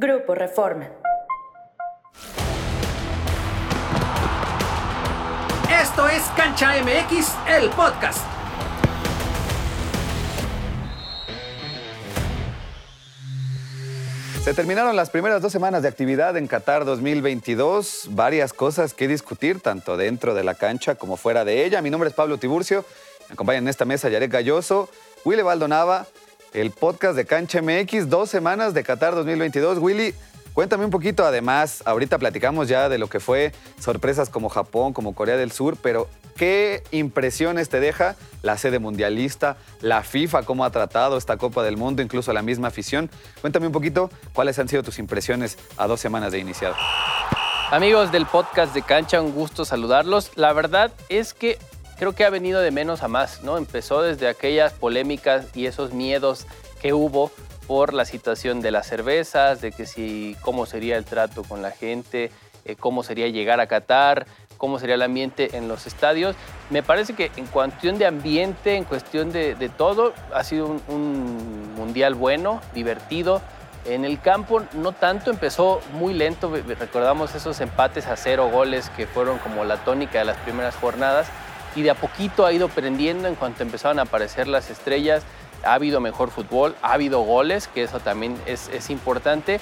Grupo 0.00 0.34
Reforma. 0.34 0.88
Esto 5.70 6.08
es 6.08 6.22
Cancha 6.34 6.72
MX, 6.82 7.34
el 7.46 7.68
podcast. 7.68 8.24
Se 14.42 14.54
terminaron 14.54 14.96
las 14.96 15.10
primeras 15.10 15.42
dos 15.42 15.52
semanas 15.52 15.82
de 15.82 15.88
actividad 15.88 16.34
en 16.38 16.46
Qatar 16.46 16.86
2022. 16.86 18.06
Varias 18.12 18.54
cosas 18.54 18.94
que 18.94 19.06
discutir, 19.06 19.60
tanto 19.60 19.98
dentro 19.98 20.32
de 20.32 20.44
la 20.44 20.54
cancha 20.54 20.94
como 20.94 21.18
fuera 21.18 21.44
de 21.44 21.66
ella. 21.66 21.82
Mi 21.82 21.90
nombre 21.90 22.08
es 22.08 22.14
Pablo 22.14 22.38
Tiburcio. 22.38 22.86
Me 23.28 23.34
acompañan 23.34 23.64
en 23.64 23.68
esta 23.68 23.84
mesa 23.84 24.08
Yarek 24.08 24.32
Galloso, 24.32 24.88
Willy 25.26 25.42
Baldonava, 25.42 26.06
el 26.52 26.70
podcast 26.70 27.16
de 27.16 27.26
Cancha 27.26 27.62
MX. 27.62 28.08
Dos 28.08 28.30
semanas 28.30 28.74
de 28.74 28.82
Qatar 28.82 29.14
2022. 29.14 29.78
Willy, 29.78 30.14
Cuéntame 30.52 30.84
un 30.84 30.90
poquito, 30.90 31.24
además, 31.24 31.82
ahorita 31.86 32.18
platicamos 32.18 32.66
ya 32.66 32.88
de 32.88 32.98
lo 32.98 33.08
que 33.08 33.20
fue 33.20 33.52
sorpresas 33.78 34.28
como 34.28 34.48
Japón, 34.48 34.92
como 34.92 35.14
Corea 35.14 35.36
del 35.36 35.52
Sur, 35.52 35.76
pero 35.80 36.08
¿qué 36.36 36.82
impresiones 36.90 37.68
te 37.68 37.78
deja 37.78 38.16
la 38.42 38.58
sede 38.58 38.80
mundialista, 38.80 39.56
la 39.80 40.02
FIFA, 40.02 40.42
cómo 40.42 40.64
ha 40.64 40.70
tratado 40.70 41.16
esta 41.16 41.36
Copa 41.36 41.62
del 41.62 41.76
Mundo, 41.76 42.02
incluso 42.02 42.32
la 42.32 42.42
misma 42.42 42.68
afición? 42.68 43.10
Cuéntame 43.40 43.68
un 43.68 43.72
poquito 43.72 44.10
cuáles 44.32 44.58
han 44.58 44.68
sido 44.68 44.82
tus 44.82 44.98
impresiones 44.98 45.56
a 45.76 45.86
dos 45.86 46.00
semanas 46.00 46.32
de 46.32 46.40
iniciado. 46.40 46.74
Amigos 47.70 48.10
del 48.10 48.26
podcast 48.26 48.74
de 48.74 48.82
Cancha, 48.82 49.22
un 49.22 49.32
gusto 49.32 49.64
saludarlos. 49.64 50.32
La 50.34 50.52
verdad 50.52 50.90
es 51.08 51.32
que 51.32 51.58
creo 52.00 52.14
que 52.14 52.24
ha 52.24 52.30
venido 52.30 52.62
de 52.62 52.70
menos 52.70 53.02
a 53.02 53.08
más, 53.08 53.42
¿no? 53.42 53.58
Empezó 53.58 54.00
desde 54.00 54.26
aquellas 54.26 54.72
polémicas 54.72 55.54
y 55.54 55.66
esos 55.66 55.92
miedos 55.92 56.46
que 56.80 56.94
hubo 56.94 57.30
por 57.66 57.92
la 57.92 58.06
situación 58.06 58.62
de 58.62 58.70
las 58.70 58.86
cervezas, 58.86 59.60
de 59.60 59.70
que 59.70 59.84
si 59.84 60.34
cómo 60.40 60.64
sería 60.64 60.96
el 60.96 61.04
trato 61.04 61.42
con 61.44 61.60
la 61.60 61.72
gente, 61.72 62.30
eh, 62.64 62.74
cómo 62.74 63.02
sería 63.02 63.28
llegar 63.28 63.60
a 63.60 63.66
Qatar, 63.66 64.26
cómo 64.56 64.78
sería 64.78 64.94
el 64.94 65.02
ambiente 65.02 65.58
en 65.58 65.68
los 65.68 65.86
estadios. 65.86 66.36
Me 66.70 66.82
parece 66.82 67.12
que 67.12 67.30
en 67.36 67.44
cuestión 67.44 67.98
de 67.98 68.06
ambiente, 68.06 68.76
en 68.76 68.84
cuestión 68.84 69.30
de, 69.30 69.70
todo, 69.76 70.14
ha 70.32 70.42
sido 70.42 70.80
un, 70.88 71.74
mundial 71.76 72.14
bueno, 72.14 72.62
divertido. 72.72 73.42
En 73.84 74.06
el 74.06 74.22
campo 74.22 74.62
no 74.72 74.92
tanto, 74.92 75.30
empezó 75.30 75.82
muy 75.92 76.14
lento, 76.14 76.50
recordamos 76.78 77.34
esos 77.34 77.60
empates 77.60 78.06
a 78.06 78.16
cero 78.16 78.48
goles 78.50 78.88
que 78.96 79.06
fueron 79.06 79.36
como 79.38 79.64
la 79.64 79.76
tónica 79.84 80.20
de 80.20 80.24
las 80.24 80.38
primeras 80.38 80.74
jornadas 80.76 81.28
y 81.76 81.82
de 81.82 81.90
a 81.90 81.94
poquito 81.94 82.46
ha 82.46 82.52
ido 82.52 82.68
prendiendo 82.68 83.28
en 83.28 83.34
cuanto 83.34 83.62
empezaron 83.62 83.98
a 83.98 84.02
aparecer 84.02 84.48
las 84.48 84.70
estrellas 84.70 85.24
ha 85.64 85.74
habido 85.74 86.00
mejor 86.00 86.30
fútbol, 86.30 86.74
ha 86.82 86.92
habido 86.92 87.20
goles, 87.20 87.68
que 87.68 87.82
eso 87.82 88.00
también 88.00 88.36
es, 88.46 88.90
importante. 88.90 89.60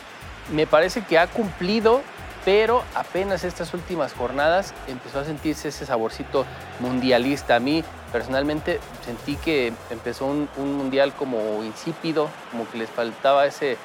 Me 0.52 0.66
parece 0.66 1.02
que 1.02 1.18
ha 1.18 1.26
cumplido, 1.26 2.00
pero 2.44 2.82
apenas 2.94 3.44
estas 3.44 3.74
últimas 3.74 4.12
jornadas 4.12 4.74
empezó 4.86 5.20
a 5.20 5.24
sentirse 5.24 5.68
ese 5.68 5.86
saborcito 5.86 6.46
mundialista. 6.80 7.56
A 7.56 7.60
mí 7.60 7.84
personalmente 8.12 8.80
sentí 9.04 9.36
que 9.36 9.72
empezó 9.90 10.26
un, 10.26 10.48
mundial 10.56 11.12
como 11.14 11.62
insípido, 11.64 12.28
como 12.50 12.68
que 12.70 12.78
les 12.78 12.90
faltaba 12.90 13.46
ese... 13.46 13.76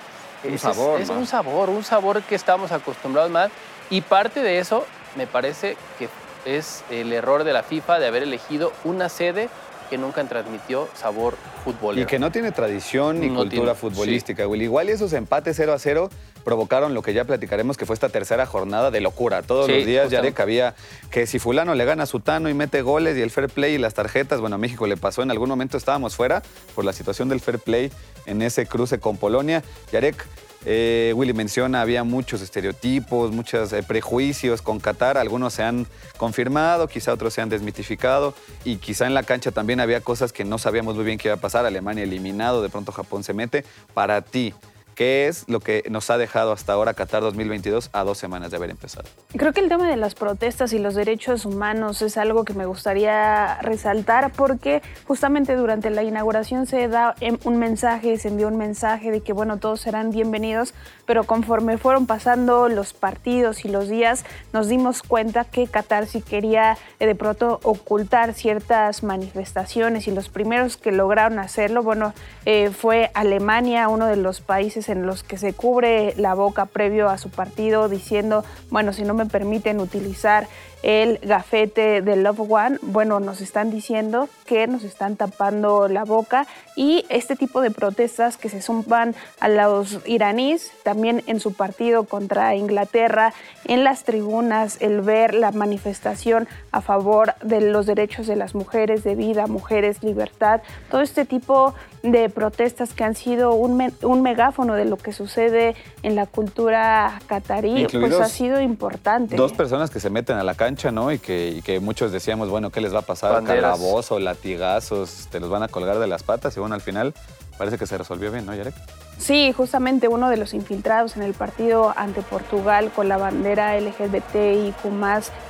Un 0.43 0.59
sabor. 0.59 0.99
Es 0.99 1.09
un 1.09 1.25
sabor, 1.25 1.69
un 1.69 1.85
sabor 1.85 2.21
que 2.21 2.35
estamos 2.35 2.73
acostumbrados 2.73 3.31
más. 3.31 3.49
Y 3.89 4.01
parte 4.01 4.41
de 4.41 4.59
eso 4.59 4.85
me 5.15 5.25
parece 5.25 5.77
que 5.97 6.09
es 6.45 6.83
el 6.89 7.13
error 7.13 7.43
de 7.43 7.53
la 7.53 7.63
FIFA 7.63 7.99
de 7.99 8.07
haber 8.07 8.23
elegido 8.23 8.71
una 8.83 9.09
sede 9.09 9.49
que 9.89 9.97
nunca 9.97 10.23
transmitió 10.23 10.87
sabor 10.95 11.35
futbolero. 11.63 12.01
Y 12.01 12.07
que 12.07 12.17
no 12.17 12.31
tiene 12.31 12.51
tradición 12.51 13.19
ni 13.19 13.29
cultura 13.29 13.75
futbolística, 13.75 14.47
Will. 14.47 14.61
Igual 14.61 14.89
y 14.89 14.93
esos 14.93 15.13
empates 15.13 15.55
0 15.57 15.73
a 15.73 15.79
0 15.79 16.09
provocaron 16.43 16.93
lo 16.93 17.01
que 17.01 17.13
ya 17.13 17.25
platicaremos, 17.25 17.77
que 17.77 17.85
fue 17.85 17.93
esta 17.93 18.09
tercera 18.09 18.45
jornada 18.45 18.91
de 18.91 19.01
locura. 19.01 19.43
Todos 19.43 19.69
los 19.69 19.85
días 19.85 20.09
ya 20.09 20.21
de 20.21 20.33
cabía 20.33 20.75
que 21.11 21.27
si 21.27 21.39
fulano 21.39 21.75
le 21.75 21.85
gana 21.85 22.03
a 22.03 22.05
Sutano 22.05 22.49
y 22.49 22.53
mete 22.53 22.81
goles 22.81 23.17
y 23.17 23.21
el 23.21 23.29
fair 23.29 23.49
play 23.49 23.75
y 23.75 23.77
las 23.77 23.93
tarjetas, 23.93 24.41
bueno, 24.41 24.55
a 24.55 24.59
México 24.59 24.87
le 24.87 24.97
pasó, 24.97 25.21
en 25.21 25.31
algún 25.31 25.49
momento 25.49 25.77
estábamos 25.77 26.15
fuera 26.15 26.41
por 26.75 26.85
la 26.85 26.93
situación 26.93 27.29
del 27.29 27.39
fair 27.39 27.59
play 27.59 27.91
en 28.25 28.41
ese 28.41 28.65
cruce 28.65 28.99
con 28.99 29.17
Polonia. 29.17 29.63
Yarek, 29.91 30.25
eh, 30.65 31.13
Willy 31.15 31.33
menciona, 31.33 31.81
había 31.81 32.03
muchos 32.03 32.41
estereotipos, 32.41 33.31
muchos 33.31 33.73
eh, 33.73 33.83
prejuicios 33.83 34.61
con 34.61 34.79
Qatar. 34.79 35.17
Algunos 35.17 35.53
se 35.53 35.63
han 35.63 35.87
confirmado, 36.17 36.87
quizá 36.87 37.13
otros 37.13 37.33
se 37.33 37.41
han 37.41 37.49
desmitificado. 37.49 38.33
Y 38.63 38.77
quizá 38.77 39.05
en 39.05 39.13
la 39.13 39.23
cancha 39.23 39.51
también 39.51 39.79
había 39.79 40.01
cosas 40.01 40.31
que 40.31 40.45
no 40.45 40.57
sabíamos 40.57 40.95
muy 40.95 41.05
bien 41.05 41.17
qué 41.17 41.27
iba 41.27 41.35
a 41.35 41.41
pasar. 41.41 41.65
Alemania 41.65 42.03
eliminado, 42.03 42.61
de 42.61 42.69
pronto 42.69 42.91
Japón 42.91 43.23
se 43.23 43.33
mete. 43.33 43.65
Para 43.93 44.21
ti, 44.21 44.53
¿Qué 44.95 45.27
es 45.27 45.45
lo 45.47 45.59
que 45.59 45.83
nos 45.89 46.09
ha 46.09 46.17
dejado 46.17 46.51
hasta 46.51 46.73
ahora 46.73 46.93
Qatar 46.93 47.21
2022 47.21 47.89
a 47.93 48.03
dos 48.03 48.17
semanas 48.17 48.51
de 48.51 48.57
haber 48.57 48.69
empezado? 48.69 49.09
Creo 49.35 49.51
que 49.51 49.59
el 49.59 49.69
tema 49.69 49.89
de 49.89 49.97
las 49.97 50.13
protestas 50.13 50.71
y 50.73 50.79
los 50.79 50.93
derechos 50.93 51.45
humanos 51.45 52.01
es 52.01 52.17
algo 52.17 52.45
que 52.45 52.53
me 52.53 52.65
gustaría 52.65 53.57
resaltar 53.61 54.31
porque 54.31 54.81
justamente 55.05 55.55
durante 55.55 55.89
la 55.89 56.03
inauguración 56.03 56.67
se 56.67 56.87
da 56.87 57.15
un 57.43 57.57
mensaje, 57.57 58.17
se 58.17 58.27
envió 58.27 58.47
un 58.47 58.57
mensaje 58.57 59.09
de 59.09 59.21
que 59.21 59.33
bueno, 59.33 59.57
todos 59.57 59.81
serán 59.81 60.11
bienvenidos, 60.11 60.73
pero 61.05 61.23
conforme 61.23 61.77
fueron 61.77 62.05
pasando 62.05 62.69
los 62.69 62.93
partidos 62.93 63.65
y 63.65 63.69
los 63.69 63.89
días, 63.89 64.25
nos 64.51 64.67
dimos 64.67 65.01
cuenta 65.01 65.43
que 65.45 65.67
Qatar 65.67 66.05
sí 66.05 66.21
quería 66.21 66.77
eh, 66.99 67.07
de 67.07 67.15
pronto 67.15 67.59
ocultar 67.63 68.33
ciertas 68.33 69.01
manifestaciones 69.03 70.07
y 70.07 70.11
los 70.11 70.29
primeros 70.29 70.77
que 70.77 70.91
lograron 70.91 71.39
hacerlo, 71.39 71.81
bueno, 71.81 72.13
eh, 72.45 72.69
fue 72.69 73.09
Alemania, 73.13 73.87
uno 73.87 74.05
de 74.05 74.17
los 74.17 74.41
países 74.41 74.82
en 74.89 75.05
los 75.05 75.23
que 75.23 75.37
se 75.37 75.53
cubre 75.53 76.13
la 76.17 76.33
boca 76.33 76.65
previo 76.65 77.09
a 77.09 77.17
su 77.17 77.29
partido 77.29 77.89
diciendo, 77.89 78.43
bueno, 78.69 78.93
si 78.93 79.03
no 79.03 79.13
me 79.13 79.25
permiten 79.25 79.79
utilizar 79.79 80.47
el 80.83 81.17
gafete 81.19 82.01
de 82.01 82.17
Love 82.17 82.41
One, 82.41 82.77
bueno, 82.81 83.21
nos 83.21 83.39
están 83.39 83.71
diciendo 83.71 84.27
que 84.45 84.67
nos 84.67 84.83
están 84.83 85.15
tapando 85.15 85.87
la 85.87 86.03
boca 86.03 86.45
y 86.75 87.05
este 87.07 87.37
tipo 87.37 87.61
de 87.61 87.71
protestas 87.71 88.35
que 88.35 88.49
se 88.49 88.61
suman 88.61 89.15
a 89.39 89.47
los 89.47 89.99
iraníes, 90.05 90.71
también 90.83 91.23
en 91.25 91.39
su 91.39 91.53
partido 91.53 92.03
contra 92.03 92.55
Inglaterra, 92.55 93.33
en 93.65 93.85
las 93.85 94.03
tribunas, 94.03 94.77
el 94.81 95.01
ver 95.01 95.33
la 95.33 95.51
manifestación 95.51 96.49
a 96.71 96.81
favor 96.81 97.33
de 97.41 97.61
los 97.61 97.85
derechos 97.85 98.27
de 98.27 98.35
las 98.35 98.53
mujeres, 98.53 99.05
de 99.05 99.15
vida, 99.15 99.47
mujeres, 99.47 100.03
libertad, 100.03 100.61
todo 100.91 101.01
este 101.01 101.23
tipo 101.23 101.73
de 101.73 101.92
protestas 102.33 102.93
que 102.93 103.03
han 103.03 103.15
sido 103.15 103.53
un, 103.53 103.93
un 104.01 104.21
megáfono 104.21 104.75
de 104.75 104.85
lo 104.85 104.97
que 104.97 105.13
sucede 105.13 105.75
en 106.01 106.15
la 106.15 106.25
cultura 106.25 107.19
catarí, 107.27 107.87
pues 107.91 108.13
ha 108.19 108.27
sido 108.27 108.59
importante. 108.59 109.35
Dos 109.35 109.53
personas 109.53 109.89
que 109.89 109.99
se 109.99 110.09
meten 110.09 110.37
a 110.37 110.43
la 110.43 110.55
cancha 110.55 110.91
¿no? 110.91 111.11
Y 111.11 111.19
que, 111.19 111.79
muchos 111.81 112.11
decíamos, 112.11 112.49
bueno, 112.49 112.69
¿qué 112.69 112.81
les 112.81 112.93
va 112.93 112.99
a 112.99 113.03
pasar? 113.03 113.43
Calabozo, 113.43 114.19
latigazos, 114.19 115.27
te 115.31 115.39
los 115.39 115.49
van 115.49 115.63
a 115.63 115.67
colgar 115.67 115.99
de 115.99 116.07
las 116.07 116.23
patas 116.23 116.55
y 116.57 116.59
bueno, 116.59 116.75
al 116.75 116.81
final 116.81 117.13
parece 117.57 117.77
que 117.77 117.85
se 117.85 117.97
resolvió 117.97 118.31
bien, 118.31 118.45
¿no, 118.45 118.55
Yarek? 118.55 118.75
Sí, 119.23 119.53
justamente 119.53 120.09
uno 120.09 120.29
de 120.29 120.35
los 120.35 120.53
infiltrados 120.53 121.15
en 121.15 121.23
el 121.23 121.33
partido 121.33 121.93
ante 121.95 122.21
Portugal 122.21 122.91
con 122.93 123.07
la 123.07 123.15
bandera 123.15 123.79
LGBTIQ 123.79 124.73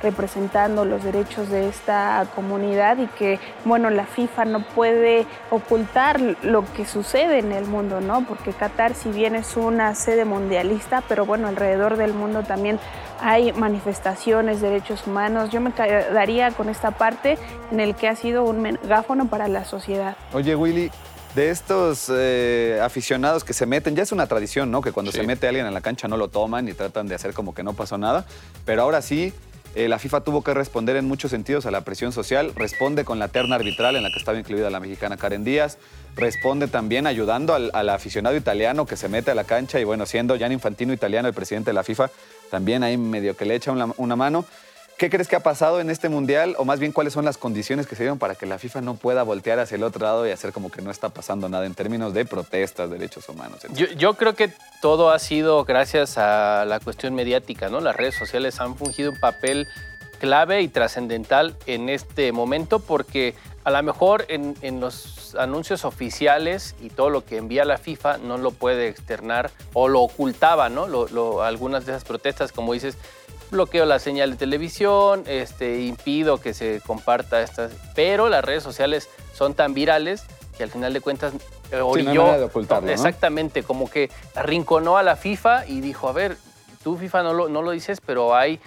representando 0.00 0.84
los 0.84 1.02
derechos 1.02 1.48
de 1.48 1.68
esta 1.68 2.24
comunidad 2.36 2.98
y 2.98 3.08
que, 3.08 3.40
bueno, 3.64 3.90
la 3.90 4.06
FIFA 4.06 4.44
no 4.44 4.64
puede 4.64 5.26
ocultar 5.50 6.20
lo 6.20 6.64
que 6.74 6.86
sucede 6.86 7.40
en 7.40 7.50
el 7.50 7.66
mundo, 7.66 8.00
¿no? 8.00 8.24
Porque 8.24 8.52
Qatar, 8.52 8.94
si 8.94 9.08
bien 9.08 9.34
es 9.34 9.56
una 9.56 9.96
sede 9.96 10.24
mundialista, 10.24 11.02
pero 11.08 11.26
bueno, 11.26 11.48
alrededor 11.48 11.96
del 11.96 12.14
mundo 12.14 12.44
también 12.44 12.78
hay 13.20 13.52
manifestaciones, 13.54 14.60
derechos 14.60 15.04
humanos. 15.04 15.50
Yo 15.50 15.60
me 15.60 15.72
quedaría 15.72 16.52
con 16.52 16.68
esta 16.68 16.92
parte 16.92 17.38
en 17.72 17.80
el 17.80 17.96
que 17.96 18.06
ha 18.06 18.14
sido 18.14 18.44
un 18.44 18.62
megáfono 18.62 19.26
para 19.26 19.48
la 19.48 19.64
sociedad. 19.64 20.16
Oye, 20.32 20.54
Willy, 20.54 20.92
de 21.34 21.50
estos 21.50 22.10
eh, 22.10 22.78
aficionados 22.82 23.42
que 23.42 23.52
se 23.52 23.66
meten, 23.66 23.96
ya 23.96 24.02
es 24.02 24.12
una 24.12 24.26
tradición, 24.26 24.70
¿no? 24.70 24.80
Que 24.80 24.92
cuando 24.92 25.10
se 25.10 25.24
mete 25.24 25.48
alguien 25.48 25.66
en 25.66 25.74
la 25.74 25.80
cancha 25.80 26.06
no 26.06 26.16
lo 26.16 26.28
toman 26.28 26.68
y 26.68 26.74
tratan 26.74 27.08
de 27.08 27.16
hacer 27.16 27.34
como 27.34 27.54
que 27.54 27.62
no 27.62 27.72
pasó 27.72 27.98
nada. 27.98 28.24
Pero 28.64 28.82
ahora 28.82 29.02
sí, 29.02 29.32
eh, 29.74 29.88
la 29.88 29.98
FIFA 29.98 30.20
tuvo 30.20 30.44
que 30.44 30.54
responder 30.54 30.94
en 30.94 31.06
muchos 31.06 31.32
sentidos 31.32 31.66
a 31.66 31.72
la 31.72 31.80
presión 31.80 32.12
social. 32.12 32.52
Responde 32.54 33.04
con 33.04 33.18
la 33.18 33.28
terna 33.28 33.56
arbitral 33.56 33.96
en 33.96 34.04
la 34.04 34.10
que 34.10 34.18
estaba 34.18 34.38
incluida 34.38 34.70
la 34.70 34.78
mexicana 34.78 35.16
Karen 35.16 35.42
Díaz. 35.42 35.78
Responde 36.14 36.68
también 36.68 37.08
ayudando 37.08 37.54
al, 37.54 37.88
aficionado 37.88 38.36
italiano 38.36 38.86
que 38.86 38.96
se 38.96 39.08
mete 39.08 39.32
a 39.32 39.34
la 39.34 39.42
cancha 39.42 39.80
y 39.80 39.84
bueno, 39.84 40.06
siendo 40.06 40.36
Gian 40.38 40.52
Infantino 40.52 40.92
italiano, 40.92 41.26
el 41.26 41.34
presidente 41.34 41.70
de 41.70 41.74
la 41.74 41.82
FIFA, 41.82 42.10
también 42.50 42.84
ahí 42.84 42.96
medio 42.96 43.36
que 43.36 43.44
le 43.44 43.56
echa 43.56 43.72
una 43.72 44.16
mano. 44.16 44.44
¿Qué 44.96 45.10
crees 45.10 45.26
que 45.26 45.34
ha 45.34 45.40
pasado 45.40 45.80
en 45.80 45.90
este 45.90 46.08
mundial? 46.08 46.54
O 46.56 46.64
más 46.64 46.78
bien, 46.78 46.92
¿cuáles 46.92 47.12
son 47.12 47.24
las 47.24 47.36
condiciones 47.36 47.88
que 47.88 47.96
se 47.96 48.04
dieron 48.04 48.18
para 48.18 48.36
que 48.36 48.46
la 48.46 48.58
FIFA 48.58 48.80
no 48.80 48.94
pueda 48.94 49.24
voltear 49.24 49.58
hacia 49.58 49.74
el 49.74 49.82
otro 49.82 50.04
lado 50.04 50.26
y 50.26 50.30
hacer 50.30 50.52
como 50.52 50.70
que 50.70 50.82
no 50.82 50.92
está 50.92 51.08
pasando 51.08 51.48
nada 51.48 51.66
en 51.66 51.74
términos 51.74 52.14
de 52.14 52.24
protestas, 52.24 52.90
derechos 52.90 53.28
humanos? 53.28 53.60
Yo, 53.74 54.14
creo 54.14 54.34
que 54.34 54.52
todo 54.80 55.10
ha 55.10 55.18
sido 55.18 55.64
gracias 55.64 56.16
a 56.16 56.64
la 56.64 56.78
cuestión 56.78 57.14
mediática, 57.14 57.68
¿no? 57.68 57.80
Las 57.80 57.96
redes 57.96 58.14
sociales 58.14 58.60
han 58.60 58.76
fungido 58.76 59.10
un 59.10 59.18
papel 59.18 59.66
clave 60.20 60.62
y 60.62 60.68
trascendental 60.68 61.56
en 61.66 61.88
este 61.88 62.30
momento 62.30 62.78
porque 62.78 63.34
a 63.64 63.72
lo 63.72 63.82
mejor 63.82 64.26
en, 64.28 64.80
los 64.80 65.34
anuncios 65.34 65.84
oficiales 65.84 66.76
y 66.80 66.90
todo 66.90 67.10
lo 67.10 67.24
que 67.24 67.38
envía 67.38 67.64
la 67.64 67.78
FIFA 67.78 68.18
no 68.18 68.38
lo 68.38 68.52
puede 68.52 68.86
externar 68.88 69.50
o 69.72 69.88
lo 69.88 70.02
ocultaba, 70.02 70.68
¿no? 70.68 70.86
algunas 71.42 71.84
de 71.84 71.92
esas 71.92 72.04
protestas, 72.04 72.52
como 72.52 72.74
dices, 72.74 72.96
bloqueo 73.54 73.86
la 73.86 73.98
señal 73.98 74.32
de 74.32 74.36
televisión, 74.36 75.24
este, 75.26 75.80
impido 75.82 76.40
que 76.40 76.52
se 76.52 76.80
comparta 76.86 77.40
estas, 77.40 77.72
pero 77.94 78.28
las 78.28 78.44
redes 78.44 78.62
sociales 78.62 79.08
son 79.32 79.54
tan 79.54 79.72
virales 79.74 80.24
que 80.56 80.62
al 80.62 80.70
final 80.70 80.92
de 80.92 81.00
cuentas 81.00 81.32
eh, 81.72 81.80
orilló, 81.80 82.50
exactamente, 82.86 83.62
como 83.62 83.90
que 83.90 84.10
arrinconó 84.34 84.98
a 84.98 85.02
la 85.02 85.16
FIFA 85.16 85.66
y 85.66 85.80
dijo, 85.80 86.08
a 86.08 86.12
ver, 86.12 86.36
tú 86.82 86.96
FIFA 86.96 87.22
no 87.22 87.32
lo, 87.32 87.48
no 87.48 87.62
lo 87.62 87.70
dices, 87.70 88.00
pero 88.04 88.36
hay 88.36 88.60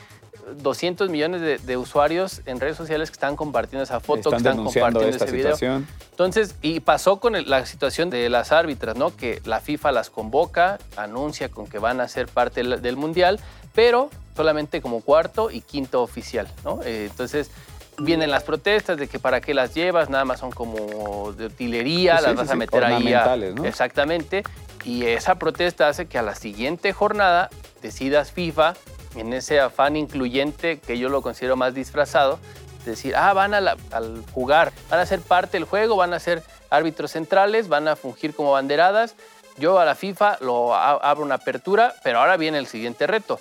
200 0.56 1.10
millones 1.10 1.66
de, 1.66 1.78
usuarios 1.78 2.42
en 2.46 2.60
redes 2.60 2.78
sociales 2.78 3.10
que 3.10 3.16
están 3.16 3.36
compartiendo 3.36 3.84
esa 3.84 4.00
foto, 4.00 4.30
que 4.30 4.38
están 4.38 4.58
compartiendo 4.58 5.16
ese 5.16 5.26
video. 5.26 5.56
Situación. 5.56 5.88
Entonces, 6.12 6.56
y 6.62 6.80
pasó 6.80 7.20
con 7.20 7.34
la 7.48 7.66
situación 7.66 8.10
de 8.10 8.30
las 8.30 8.52
árbitras, 8.52 8.96
¿no? 8.96 9.16
Que 9.16 9.42
la 9.46 9.60
FIFA 9.60 9.92
las 9.92 10.10
convoca, 10.10 10.80
anuncia 10.96 11.50
con 11.50 11.68
que 11.68 11.80
van 11.80 12.00
a 12.00 12.08
ser 12.08 12.28
parte 12.28 12.64
del, 12.64 12.98
mundial, 12.98 13.40
pero 13.78 14.10
solamente 14.36 14.82
como 14.82 15.02
cuarto 15.02 15.52
y 15.52 15.62
quinto 15.62 16.02
oficial, 16.02 16.48
¿no? 16.64 16.80
Eh, 16.84 17.10
entonces, 17.12 17.52
vienen 18.00 18.32
las 18.32 18.42
protestas 18.42 18.98
de 18.98 19.08
que 19.08 19.20
para 19.20 19.40
qué 19.40 19.54
las 19.54 19.76
llevas, 19.76 20.10
nada 20.10 20.26
más 20.26 20.40
son 20.40 20.50
como 20.50 21.32
de 21.34 21.46
utilería, 21.46 22.20
las 22.20 22.34
vas 22.34 22.50
a 22.50 22.56
meter 22.56 22.84
ahí. 22.84 23.16
¿no? 23.54 23.66
Exactamente. 23.66 24.42
Y 24.84 25.06
esa 25.06 25.36
protesta 25.36 25.90
hace 25.90 26.08
que 26.08 26.18
a 26.18 26.24
la 26.24 26.34
siguiente 26.34 26.92
jornada 26.92 27.52
decidas 27.84 28.32
FIFA 28.32 28.74
en 29.16 29.32
ese 29.34 29.60
afán 29.60 29.96
incluyente 29.96 30.80
que 30.80 30.98
yo 30.98 31.10
lo 31.10 31.22
considero 31.22 31.56
más 31.56 31.76
disfrazado, 31.76 32.40
decir, 32.84 33.16
ah, 33.16 33.32
van 33.34 33.54
a 33.54 33.76
al 33.92 34.24
jugar, 34.34 34.72
van 34.90 35.02
a 35.02 35.06
ser 35.06 35.22
parte 35.22 35.58
del 35.58 35.66
juego, 35.66 35.98
van 35.98 36.16
a 36.16 36.20
ser 36.20 36.42
árbitros 36.72 37.12
centrales, 37.12 37.68
van 37.68 37.88
a 37.88 37.96
fungir 37.96 38.34
como 38.34 38.54
banderadas. 38.54 39.14
Yo 39.60 39.78
a 39.80 39.86
la 39.86 39.94
FIFA 39.94 40.40
lo 40.42 40.74
abro 40.74 41.24
una 41.24 41.36
apertura, 41.36 41.94
pero 42.04 42.20
ahora 42.20 42.38
viene 42.38 42.58
el 42.58 42.66
siguiente 42.66 43.06
reto. 43.06 43.40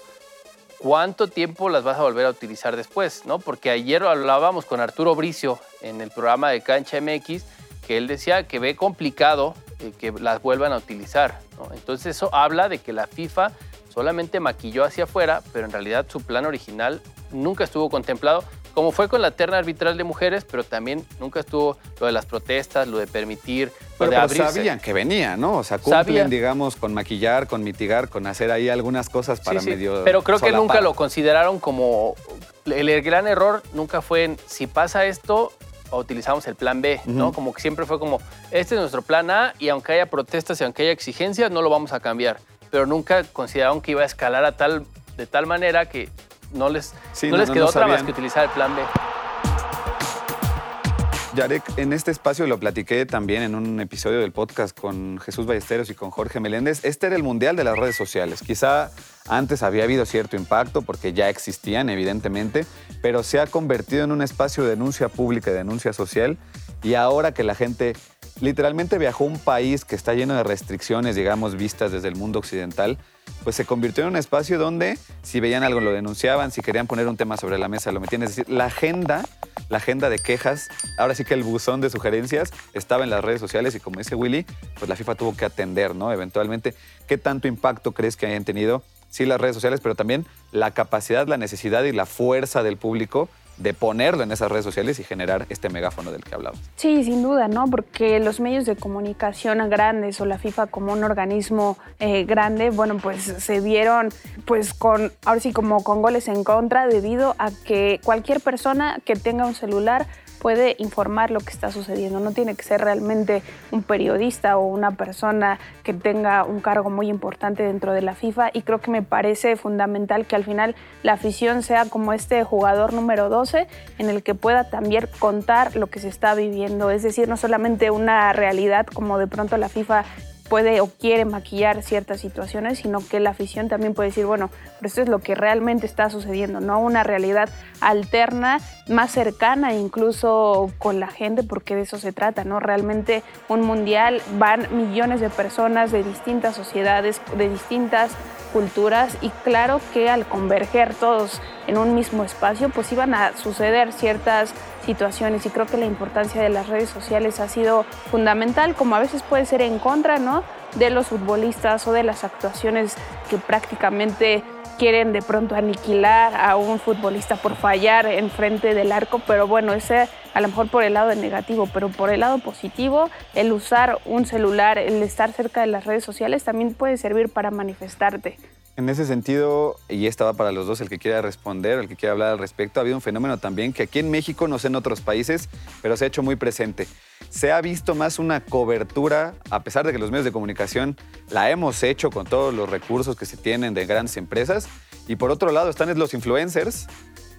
¿Cuánto 0.79 1.29
tiempo 1.29 1.69
las 1.69 1.85
vas 1.85 1.99
a 1.99 2.03
volver 2.03 2.27
a 2.27 2.31
utilizar 2.31 2.77
después? 2.77 3.25
¿no? 3.25 3.39
Porque 3.39 3.71
ayer 3.71 4.03
hablábamos 4.03 4.67
con 4.67 4.81
Arturo 4.81 5.15
Bricio 5.15 5.59
en 5.81 6.01
el 6.01 6.11
programa 6.11 6.51
de 6.51 6.61
Cancha 6.61 7.01
MX, 7.01 7.45
que 7.87 7.97
él 7.97 8.07
decía 8.07 8.47
que 8.47 8.59
ve 8.59 8.77
complicado 8.77 9.55
eh, 9.81 9.93
que 9.99 10.13
las 10.13 10.43
vuelvan 10.43 10.73
a 10.73 10.77
utilizar. 10.77 11.41
Entonces 11.73 12.17
eso 12.17 12.35
habla 12.35 12.69
de 12.69 12.79
que 12.79 12.93
la 12.93 13.07
FIFA 13.07 13.53
solamente 13.93 14.41
maquilló 14.41 14.85
hacia 14.85 15.05
afuera, 15.05 15.43
pero 15.53 15.65
en 15.65 15.73
realidad 15.73 16.07
su 16.09 16.21
plan 16.21 16.45
original 16.45 17.01
nunca 17.33 17.65
estuvo 17.65 17.89
contemplado, 17.89 18.45
como 18.75 18.93
fue 18.93 19.09
con 19.09 19.23
la 19.23 19.31
terna 19.31 19.57
arbitral 19.57 19.97
de 19.97 20.05
mujeres, 20.05 20.45
pero 20.45 20.63
también 20.63 21.07
nunca 21.19 21.41
estuvo 21.41 21.79
lo 21.99 22.07
de 22.07 22.13
las 22.13 22.27
protestas, 22.27 22.87
lo 22.87 22.99
de 22.99 23.07
permitir, 23.07 23.73
lo 23.99 24.11
de 24.11 24.17
abrirse. 24.17 24.53
sabían 24.53 24.81
que 24.81 24.93
venía, 24.93 25.37
¿no? 25.37 25.59
O 25.59 25.65
sea, 25.65 25.79
cumplen, 25.79 26.31
digamos, 26.31 26.77
con 26.77 26.95
maquillar, 26.95 27.47
con 27.47 27.63
mitigar, 27.63 28.09
con 28.09 28.27
hacer 28.27 28.51
ahí 28.51 28.69
algunas 28.69 29.09
cosas 29.09 29.41
para 29.41 29.61
sí, 29.61 29.65
sí. 29.65 29.71
medio. 29.71 30.03
Pero 30.05 30.23
creo 30.23 30.39
que 30.39 30.53
nunca 30.53 30.81
lo 30.81 30.95
consideraron 30.95 31.59
como. 31.59 32.15
El, 32.65 33.01
gran 33.03 33.27
error 33.27 33.63
nunca 33.75 34.03
fue 34.03 34.25
en 34.25 34.37
si 34.47 34.67
pasa 34.67 35.07
esto, 35.07 35.53
utilizamos 35.93 36.47
el 36.49 36.57
plan 36.57 36.83
B, 36.83 37.01
¿no? 37.07 37.33
Como 37.33 37.55
que 37.55 37.63
siempre 37.63 37.87
fue 37.87 37.99
como, 37.99 38.21
este 38.51 38.75
es 38.75 38.81
nuestro 38.81 39.03
plan 39.03 39.31
A 39.31 39.55
y 39.61 39.69
aunque 39.69 39.93
haya 39.93 40.07
protestas 40.07 40.61
y 40.61 40.65
aunque 40.65 40.83
haya 40.83 40.91
exigencias, 40.91 41.51
no 41.51 41.63
lo 41.63 41.71
vamos 41.71 41.93
a 41.93 42.01
cambiar 42.01 42.39
pero 42.71 42.87
nunca 42.87 43.25
consideraron 43.25 43.81
que 43.81 43.93
iba 43.93 44.03
a 44.03 44.07
escalar 44.07 44.45
a 44.45 44.53
tal, 44.53 44.85
de 45.17 45.27
tal 45.27 45.47
manera 45.47 45.87
que 45.87 46.09
no 46.53 46.69
les, 46.69 46.95
no, 47.23 47.37
les 47.37 47.51
quedó 47.51 47.67
otra 47.67 47.87
más 47.87 48.03
que 48.03 48.11
utilizar 48.11 48.45
el 48.45 48.51
plan 48.51 48.75
B. 48.75 48.83
Yarek, 51.37 51.77
en 51.77 51.93
este 51.93 52.11
espacio 52.11 52.47
lo 52.47 52.59
platiqué 52.59 53.05
también 53.05 53.43
en 53.43 53.55
un 53.55 53.79
episodio 53.79 54.21
del 54.21 54.33
podcast 54.33 54.75
con 54.75 55.19
Jesús 55.19 55.45
Ballesteros 55.45 55.91
y 55.91 55.95
con 55.95 56.11
Jorge 56.11 56.41
Meléndez. 56.41 56.83
Este 56.83 57.09
era 57.09 57.15
el 57.15 57.23
mundial 57.23 57.57
de 57.57 57.65
las 57.65 57.79
redes 57.79 57.95
sociales. 57.95 58.41
Quizá 58.41 58.91
antes 59.29 59.63
había 59.63 59.85
habido 59.85 60.07
cierto 60.07 60.37
impacto 60.37 60.81
porque 60.81 61.13
ya 61.13 61.29
existían, 61.29 61.91
evidentemente, 61.91 62.65
pero 63.03 63.23
se 63.23 63.39
ha 63.39 63.47
convertido 63.47 64.05
en 64.05 64.13
un 64.13 64.23
espacio 64.23 64.65
de 64.65 64.71
denuncia 64.71 65.11
pública 65.11 65.51
y 65.51 65.55
denuncia 65.55 65.93
social. 65.93 66.39
Y 66.83 66.95
ahora 66.95 67.35
que 67.35 67.45
la 67.45 67.55
gente 67.55 67.93
literalmente 68.41 68.97
viajó 68.97 69.25
a 69.25 69.27
un 69.27 69.39
país 69.39 69.85
que 69.85 69.95
está 69.95 70.15
lleno 70.15 70.35
de 70.35 70.43
restricciones, 70.43 71.17
digamos, 71.17 71.57
vistas 71.57 71.93
desde 71.93 72.09
el 72.09 72.17
mundo 72.17 72.39
occidental, 72.39 72.97
pues 73.47 73.55
se 73.55 73.65
convirtió 73.65 74.03
en 74.03 74.11
un 74.11 74.17
espacio 74.17 74.59
donde 74.59 74.99
si 75.23 75.39
veían 75.39 75.63
algo 75.63 75.79
lo 75.79 75.93
denunciaban, 75.93 76.51
si 76.51 76.63
querían 76.63 76.89
poner 76.89 77.07
un 77.07 77.17
tema 77.17 77.37
sobre 77.37 77.59
la 77.59 77.69
mesa 77.69 77.93
lo 77.93 78.01
metían. 78.01 78.25
Es 78.25 78.31
decir, 78.31 78.53
la 78.53 78.65
agenda, 78.65 79.25
la 79.69 79.77
agenda 79.77 80.11
de 80.11 80.19
quejas, 80.19 80.67
ahora 80.99 81.15
sí 81.15 81.25
que 81.25 81.35
el 81.35 81.45
buzón 81.45 81.81
de 81.81 81.89
sugerencias 81.89 82.53
estaba 82.73 83.05
en 83.05 83.11
las 83.11 83.25
redes 83.25 83.41
sociales 83.41 83.77
y 83.77 83.79
como 83.79 84.01
dice 84.01 84.17
Willy, 84.17 84.45
pues 84.81 84.89
la 84.89 84.97
FIFA 84.97 85.15
tuvo 85.15 85.37
que 85.37 85.45
atender, 85.45 85.95
¿no? 85.95 86.13
Eventualmente, 86.13 86.75
¿qué 87.07 87.19
tanto 87.19 87.47
impacto 87.47 87.93
crees 87.93 88.17
que 88.17 88.27
hayan 88.27 88.45
tenido? 88.45 88.83
Sí, 89.11 89.27
las 89.27 89.41
redes 89.41 89.55
sociales, 89.55 89.79
pero 89.81 89.95
también 89.95 90.27
la 90.51 90.73
capacidad, 90.73 91.29
la 91.29 91.37
necesidad 91.37 91.85
y 91.85 91.93
la 91.93 92.07
fuerza 92.07 92.65
del 92.65 92.77
público 92.79 93.29
de 93.57 93.75
ponerlo 93.75 94.23
en 94.23 94.33
esas 94.33 94.51
redes 94.51 94.65
sociales 94.65 94.99
y 94.99 95.05
generar 95.05 95.47
este 95.49 95.69
megáfono 95.69 96.13
del 96.13 96.23
que 96.23 96.35
hablamos. 96.35 96.61
Sí, 96.77 97.05
sin 97.05 97.23
duda, 97.23 97.49
¿no? 97.49 97.67
Porque 97.69 98.21
los 98.21 98.41
medios 98.41 98.67
de 98.67 98.77
comunicación 98.77 99.69
grandes 99.71 100.21
o 100.21 100.27
la 100.27 100.39
FIFA 100.39 100.67
como 100.67 100.93
un 100.93 101.05
organismo 101.05 101.79
eh, 101.99 102.25
grande, 102.25 102.71
bueno, 102.71 102.99
pues 102.99 103.23
se 103.23 103.61
vieron 103.61 104.11
pues 104.45 104.75
con, 104.75 105.13
ahora 105.25 105.41
sí 105.41 105.53
como 105.53 105.83
con 105.83 106.03
goles 106.03 106.29
en 106.29 106.45
contra 106.45 106.87
debido 106.87 107.35
a 107.39 107.51
que 107.51 108.01
cualquier 108.05 108.41
persona 108.41 108.99
que 109.05 109.17
tenga 109.17 109.47
un 109.47 109.55
celular 109.55 110.07
puede 110.47 110.77
informar 110.79 111.33
lo 111.33 111.41
que 111.41 111.51
está 111.51 111.73
sucediendo. 111.73 112.21
No 112.21 112.31
tiene 112.31 112.55
que 112.55 112.63
ser 112.63 112.81
realmente 112.81 113.43
un 113.73 113.83
periodista 113.83 114.57
o 114.59 114.65
una 114.65 114.93
persona 114.93 115.59
que 115.83 115.93
tenga 115.93 116.45
un 116.45 116.61
cargo 116.61 116.89
muy 116.89 117.09
importante 117.09 117.65
dentro 117.65 117.93
de 117.93 118.01
la 118.01 118.15
FIFA 118.15 118.51
y 118.53 118.63
creo 118.63 118.81
que 118.81 118.93
me 118.93 119.03
parece 119.03 119.57
fundamental 119.57 120.25
que 120.25 120.37
al 120.37 120.45
final 120.45 120.77
la 121.03 121.15
afición 121.15 121.65
sea 121.65 121.87
como 121.87 122.13
este 122.13 122.45
jugador 122.45 122.93
número 122.93 123.29
12 123.29 123.67
en 123.99 124.09
el 124.09 124.23
que 124.23 124.37
pueda 124.37 124.71
también 124.71 125.09
contar 125.19 125.75
lo 125.75 125.89
que 125.89 125.99
se 125.99 126.07
está 126.07 126.37
viviendo. 126.37 126.91
Es 126.91 127.03
decir, 127.03 127.27
no 127.29 127.37
solamente 127.37 127.91
una 127.91 128.33
realidad 128.33 128.87
como 128.87 129.19
de 129.19 129.27
pronto 129.27 129.57
la 129.57 129.69
FIFA 129.69 130.05
puede 130.49 130.81
o 130.81 130.87
quiere 130.87 131.25
maquillar 131.25 131.83
ciertas 131.83 132.21
situaciones, 132.21 132.79
sino 132.79 133.01
que 133.07 133.21
la 133.21 133.31
afición 133.31 133.69
también 133.69 133.95
puede 133.95 134.11
decir, 134.11 134.27
bueno, 134.27 134.51
pero 134.79 134.89
esto 134.89 135.03
es 135.03 135.09
lo 135.09 135.19
que 135.19 135.35
realmente 135.35 135.87
está 135.87 136.11
sucediendo, 136.11 136.61
no 136.61 136.81
una 136.81 137.03
realidad 137.03 137.49
alterna, 137.81 138.61
más 138.89 139.11
cercana 139.11 139.75
incluso 139.75 140.71
con 140.79 141.01
la 141.01 141.09
gente, 141.09 141.43
porque 141.43 141.75
de 141.75 141.83
eso 141.83 141.99
se 141.99 142.13
trata, 142.13 142.45
¿no? 142.45 142.61
Realmente 142.61 143.23
un 143.49 143.63
mundial 143.63 144.23
van 144.39 144.69
millones 144.77 145.21
de 145.21 145.31
personas 145.31 145.93
de 145.93 146.03
distintas 146.03 146.55
sociedades, 146.55 147.21
de 147.37 147.49
distintas 147.49 148.13
y 149.21 149.29
claro 149.45 149.83
que 149.93 150.09
al 150.09 150.27
converger 150.27 150.95
todos 150.95 151.43
en 151.67 151.77
un 151.77 151.95
mismo 151.95 152.25
espacio, 152.25 152.71
pues 152.71 152.91
iban 152.91 153.13
a 153.13 153.37
suceder 153.37 153.93
ciertas 153.93 154.55
situaciones 154.87 155.45
y 155.45 155.51
creo 155.51 155.67
que 155.67 155.77
la 155.77 155.85
importancia 155.85 156.41
de 156.41 156.49
las 156.49 156.69
redes 156.69 156.89
sociales 156.89 157.39
ha 157.41 157.49
sido 157.49 157.85
fundamental, 158.11 158.75
como 158.75 158.97
a 158.97 158.99
veces 158.99 159.23
puede 159.23 159.45
ser 159.45 159.61
en 159.61 159.79
contra, 159.79 160.19
¿no? 160.19 160.43
De 160.79 160.91
los 160.91 161.07
futbolistas 161.07 161.87
o 161.87 161.93
de 161.93 162.03
las 162.03 162.25
actuaciones 162.25 162.95
que 163.31 163.39
prácticamente 163.39 164.43
quieren 164.79 165.13
de 165.13 165.23
pronto 165.23 165.55
aniquilar 165.55 166.35
a 166.35 166.57
un 166.57 166.79
futbolista 166.79 167.37
por 167.37 167.57
fallar 167.57 168.07
en 168.07 168.31
frente 168.31 168.75
del 168.75 168.93
arco, 168.93 169.21
pero 169.27 169.47
bueno, 169.47 169.73
ese 169.73 170.09
a 170.35 170.41
lo 170.41 170.49
mejor 170.49 170.69
por 170.69 170.85
el 170.85 170.95
lado 170.95 171.15
negativo, 171.15 171.69
pero 171.73 171.89
por 171.89 172.11
el 172.11 172.21
lado 172.21 172.39
positivo, 172.39 173.09
el 173.35 173.53
usar 173.53 173.99
un 174.05 174.27
celular, 174.27 174.77
el 174.77 175.03
estar 175.03 175.33
cerca 175.33 175.63
de 175.63 175.69
las 175.69 175.87
redes 175.87 176.05
sociales 176.05 176.45
también 176.45 176.75
puede 176.75 176.99
servir 176.99 177.31
para 177.31 177.51
manifestarte. 177.51 178.37
En 178.77 178.91
ese 178.91 179.07
sentido, 179.07 179.77
y 179.89 180.07
esta 180.07 180.27
va 180.27 180.35
para 180.35 180.53
los 180.53 180.67
dos, 180.67 180.83
el 180.83 180.91
que 180.91 180.99
quiera 180.99 181.23
responder, 181.23 181.79
el 181.79 181.89
que 181.89 181.97
quiera 181.97 182.13
hablar 182.13 182.33
al 182.33 182.39
respecto, 182.39 182.79
ha 182.79 182.83
habido 182.83 182.97
un 182.97 183.01
fenómeno 183.01 183.39
también 183.39 183.73
que 183.73 183.85
aquí 183.85 184.01
en 184.01 184.11
México, 184.11 184.49
no 184.49 184.59
sé 184.59 184.67
en 184.67 184.77
otros 184.77 185.01
países, 185.01 185.49
pero 185.81 185.97
se 185.97 186.05
ha 186.05 186.09
hecho 186.09 186.23
muy 186.23 186.37
presente. 186.37 186.87
Se 187.29 187.53
ha 187.53 187.61
visto 187.61 187.95
más 187.95 188.19
una 188.19 188.45
cobertura, 188.45 189.35
a 189.51 189.63
pesar 189.63 189.87
de 189.87 189.93
que 189.93 189.99
los 189.99 190.11
medios 190.11 190.25
de 190.25 190.33
comunicación 190.33 190.97
la 191.31 191.51
hemos 191.51 191.83
hecho 191.83 192.11
con 192.11 192.27
todos 192.27 192.55
los 192.55 192.69
recursos 192.69 193.17
que 193.17 193.27
se 193.27 193.37
tienen 193.37 193.75
de 193.75 193.87
grandes 193.87 194.17
empresas, 194.17 194.69
y 195.09 195.17
por 195.17 195.31
otro 195.31 195.53
lado 195.53 195.71
están 195.71 195.97
los 195.99 196.15
influencers 196.15 196.87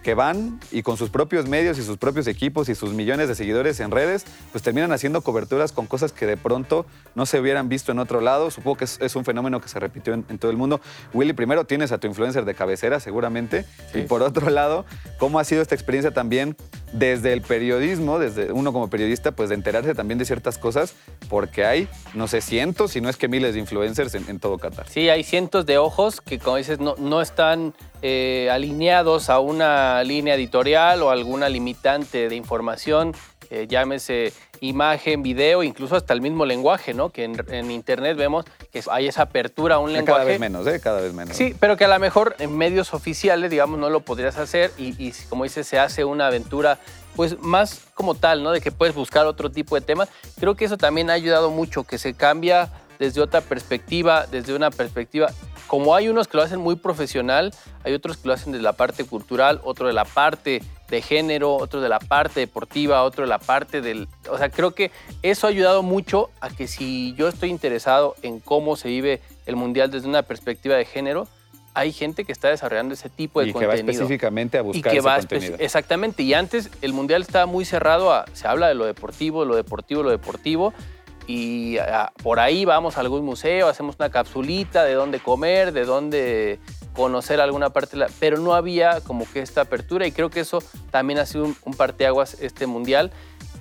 que 0.08 0.14
van 0.14 0.58
y 0.72 0.84
con 0.84 0.96
sus 0.96 1.10
propios 1.10 1.50
medios 1.50 1.78
y 1.78 1.84
sus 1.84 1.98
propios 1.98 2.28
equipos 2.28 2.70
y 2.70 2.76
sus 2.76 2.94
millones 2.94 3.28
de 3.28 3.36
seguidores 3.36 3.78
en 3.82 3.92
redes, 3.92 4.26
pues 4.54 4.64
terminan 4.64 4.94
haciendo 4.94 5.20
coberturas 5.20 5.74
con 5.74 5.86
cosas 5.86 6.14
que 6.14 6.26
de 6.26 6.38
pronto 6.38 6.86
no 7.14 7.26
se 7.26 7.42
hubieran 7.42 7.68
visto 7.68 7.92
en 7.92 8.00
otro 8.00 8.22
lado. 8.22 8.50
Supongo 8.50 8.78
que 8.78 8.86
es, 8.86 9.16
un 9.18 9.26
fenómeno 9.26 9.60
que 9.60 9.68
se 9.68 9.82
repitió 9.82 10.14
en, 10.14 10.24
todo 10.24 10.50
el 10.50 10.56
mundo. 10.56 10.80
Willy, 11.14 11.34
primero 11.34 11.66
tienes 11.66 11.92
a 11.92 11.98
tu 11.98 12.08
influencer 12.08 12.46
de 12.46 12.56
cabecera, 12.56 13.02
seguramente. 13.02 13.66
Y 13.94 14.04
por 14.04 14.22
otro 14.24 14.50
lado, 14.50 14.86
¿cómo 15.20 15.40
ha 15.40 15.44
sido 15.44 15.62
esta 15.62 15.76
experiencia 15.76 16.12
también 16.12 16.56
desde 16.92 17.34
el 17.34 17.42
periodismo, 17.42 18.20
desde 18.20 18.52
uno 18.52 18.74
como 18.74 18.90
periodista, 18.90 19.32
pues 19.32 19.50
de 19.50 19.56
enterarse 19.56 19.94
también 19.94 20.18
de 20.18 20.26
ciertas 20.26 20.58
cosas, 20.58 20.96
porque 21.30 21.66
hay, 21.66 21.88
no 22.14 22.28
sé, 22.28 22.42
cientos, 22.42 22.92
si 22.92 23.02
no 23.02 23.10
es 23.10 23.18
que 23.18 23.28
miles 23.28 23.54
de 23.54 23.60
influencers 23.60 24.16
en, 24.16 24.40
todo 24.40 24.58
Qatar. 24.58 24.88
Sí, 24.90 25.10
hay 25.10 25.24
cientos 25.24 25.66
de 25.66 25.78
ojos 25.78 26.22
que, 26.22 26.40
como 26.40 26.58
dices, 26.58 26.80
no, 26.80 26.96
no 26.98 27.22
están 27.22 27.74
eh, 28.02 28.50
alineados 28.52 29.30
a 29.30 29.40
una 29.40 30.04
línea 30.04 30.36
editorial 30.36 31.02
o 31.02 31.10
alguna 31.10 31.50
limitante 31.50 32.30
de 32.30 32.36
información 32.36 33.14
eh, 33.50 33.68
llámese 33.70 34.34
imagen, 34.60 35.22
video, 35.24 35.64
incluso 35.64 35.96
hasta 35.96 36.14
el 36.14 36.22
mismo 36.22 36.46
lenguaje, 36.46 36.94
¿no? 36.94 37.10
Que 37.10 37.24
en, 37.24 37.72
Internet 37.72 38.18
vemos 38.18 38.46
que 38.72 38.82
hay 38.90 39.08
esa 39.08 39.24
apertura 39.24 39.76
a 39.76 39.80
un 39.80 39.94
lenguaje. 39.94 40.20
Cada 40.20 40.24
vez 40.26 40.40
menos, 40.40 40.68
¿eh? 40.68 40.80
Cada 40.80 41.02
vez 41.02 41.14
menos. 41.14 41.36
Sí, 41.36 41.56
pero 41.60 41.78
que 41.78 41.86
a 41.86 41.88
lo 41.88 42.00
mejor 42.00 42.36
en 42.40 42.58
medios 42.58 42.94
oficiales, 42.94 43.52
digamos, 43.52 43.80
no 43.80 43.90
lo 43.90 44.02
podrías 44.02 44.38
hacer 44.38 44.72
y, 44.78 44.96
y 45.04 45.14
como 45.30 45.44
dices, 45.44 45.68
se 45.68 45.80
hace 45.80 46.04
una 46.06 46.28
aventura 46.28 46.80
pues 47.16 47.40
más 47.40 47.82
como 47.94 48.16
tal, 48.16 48.44
¿no? 48.44 48.52
De 48.52 48.62
que 48.62 48.72
puedes 48.72 48.94
buscar 48.94 49.26
otro 49.26 49.50
tipo 49.52 49.76
de 49.76 49.82
temas. 49.82 50.10
Creo 50.40 50.56
que 50.56 50.66
eso 50.66 50.78
también 50.78 51.10
ha 51.10 51.14
ayudado 51.14 51.50
mucho, 51.50 51.84
que 51.84 51.98
se 51.98 52.14
cambia 52.14 52.70
desde 53.00 53.22
otra 53.22 53.42
perspectiva, 53.42 54.26
desde 54.28 54.56
una 54.56 54.72
perspectiva, 54.72 55.32
como 55.68 55.96
hay 55.96 56.10
unos 56.10 56.28
que 56.28 56.38
lo 56.38 56.44
hacen 56.44 56.60
muy 56.60 56.76
profesional, 56.76 57.54
hay 57.84 57.94
otros 57.94 58.18
que 58.18 58.28
lo 58.28 58.34
hacen 58.34 58.54
desde 58.54 58.64
la 58.64 58.74
parte 58.74 59.04
cultural, 59.04 59.62
otro 59.64 59.88
de 59.88 59.94
la 59.94 60.06
parte 60.06 60.62
de 60.90 61.02
género, 61.02 61.56
otro 61.56 61.82
de 61.82 61.90
la 61.90 62.00
parte 62.00 62.40
deportiva, 62.40 63.04
otro 63.04 63.24
de 63.24 63.30
la 63.30 63.40
parte 63.40 63.82
del... 63.82 64.08
O 64.30 64.38
sea, 64.38 64.50
creo 64.50 64.72
que 64.72 64.92
eso 65.22 65.48
ha 65.48 65.50
ayudado 65.50 65.84
mucho 65.84 66.30
a 66.40 66.50
que 66.50 66.68
si 66.68 67.14
yo 67.16 67.28
estoy 67.28 67.50
interesado 67.50 68.16
en 68.22 68.40
cómo 68.40 68.76
se 68.76 68.88
vive 68.88 69.22
el 69.46 69.56
Mundial 69.56 69.92
desde 69.92 70.08
una 70.08 70.24
perspectiva 70.24 70.76
de 70.76 70.86
género, 70.86 71.28
hay 71.74 71.92
gente 71.92 72.26
que 72.26 72.32
está 72.32 72.50
desarrollando 72.50 72.94
ese 72.94 73.10
tipo 73.10 73.40
de 73.40 73.52
contenido. 73.52 73.74
Y 73.74 73.78
que 73.78 73.84
va 73.84 73.92
específicamente 73.92 74.58
a 74.58 74.62
buscar 74.62 74.96
ese 74.96 75.04
contenido. 75.04 75.56
Exactamente. 75.60 76.24
Y 76.24 76.34
antes 76.34 76.70
el 76.82 76.94
Mundial 76.94 77.22
estaba 77.22 77.46
muy 77.46 77.66
cerrado 77.66 78.12
a... 78.12 78.26
Se 78.34 78.48
habla 78.48 78.68
de 78.68 78.74
lo 78.74 78.86
deportivo, 78.86 79.46
lo 79.46 79.56
deportivo, 79.56 80.04
lo 80.04 80.10
deportivo 80.10 80.74
y 81.28 81.78
por 82.24 82.40
ahí 82.40 82.64
vamos 82.64 82.98
a 82.98 83.02
algún 83.02 83.26
museo, 83.26 83.68
hacemos 83.68 83.98
una 84.00 84.10
capsulita 84.10 84.86
de 84.86 84.94
dónde 84.94 85.20
comer, 85.20 85.74
de 85.74 85.84
dónde 85.84 86.60
conocer 86.98 87.40
alguna 87.40 87.70
parte, 87.70 87.96
pero 88.20 88.40
no 88.40 88.56
había 88.56 89.00
como 89.02 89.26
que 89.32 89.40
esta 89.40 89.62
apertura 89.62 90.08
y 90.08 90.12
creo 90.12 90.30
que 90.30 90.42
eso 90.42 90.64
también 90.92 91.20
ha 91.20 91.26
sido 91.26 91.46
un, 91.46 91.56
un 91.64 91.74
parteaguas 91.76 92.38
este 92.42 92.66
mundial, 92.66 93.12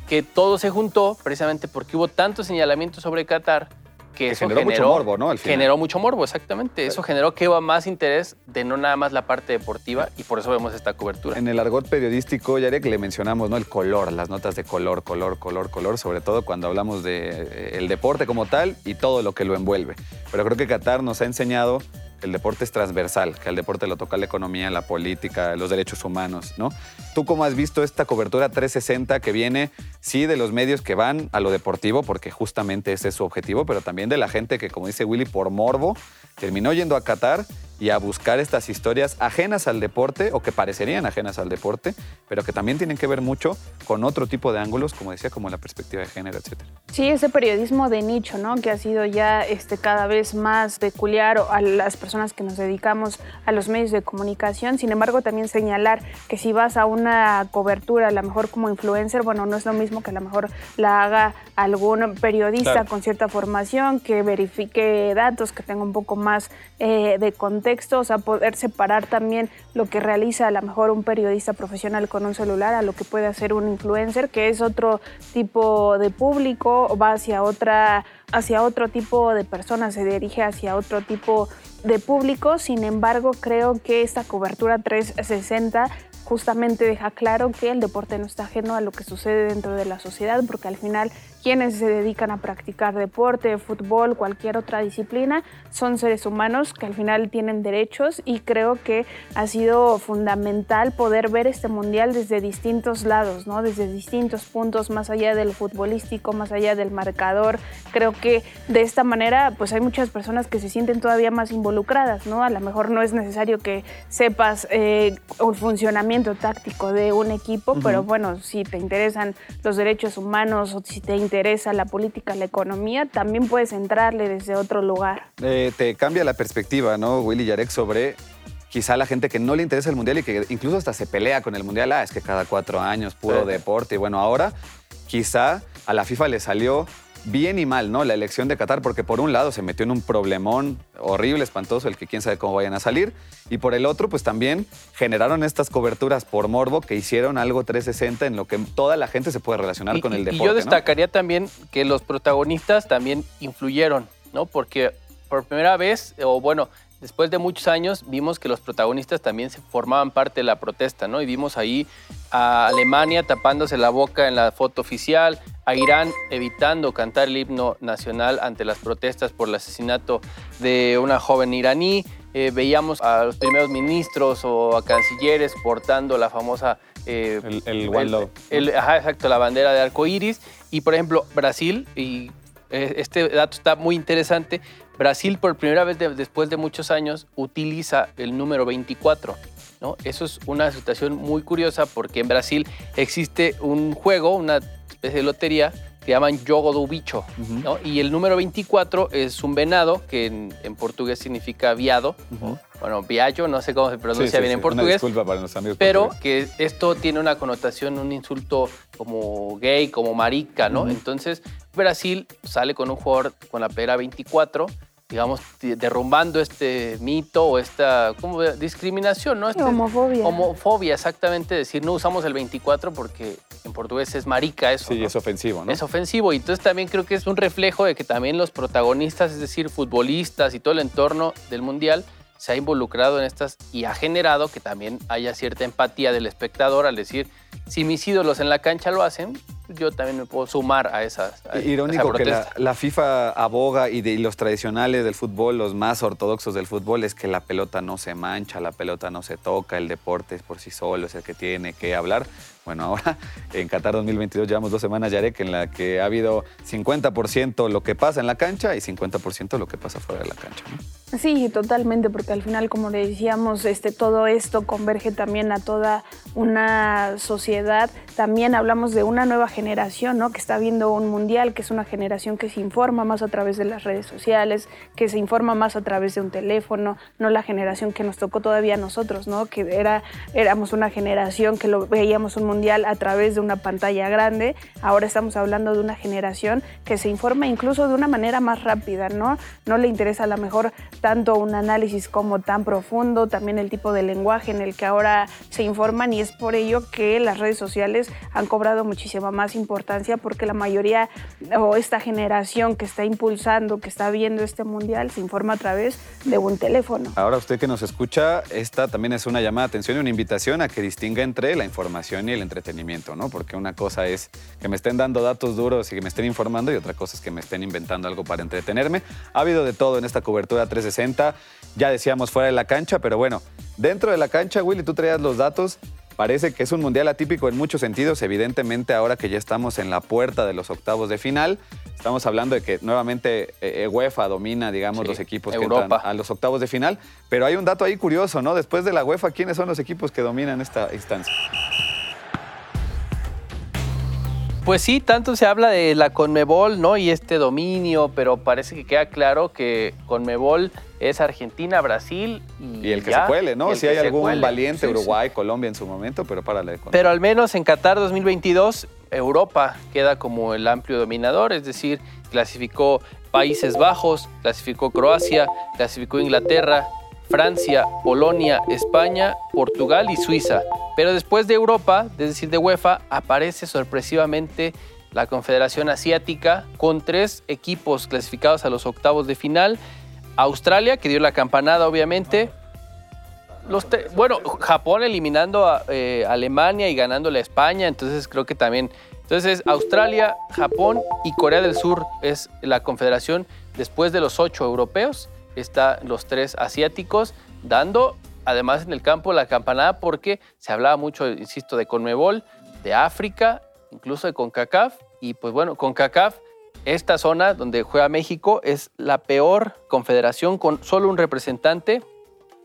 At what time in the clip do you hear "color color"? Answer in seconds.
14.64-15.38, 15.05-15.71, 15.38-15.99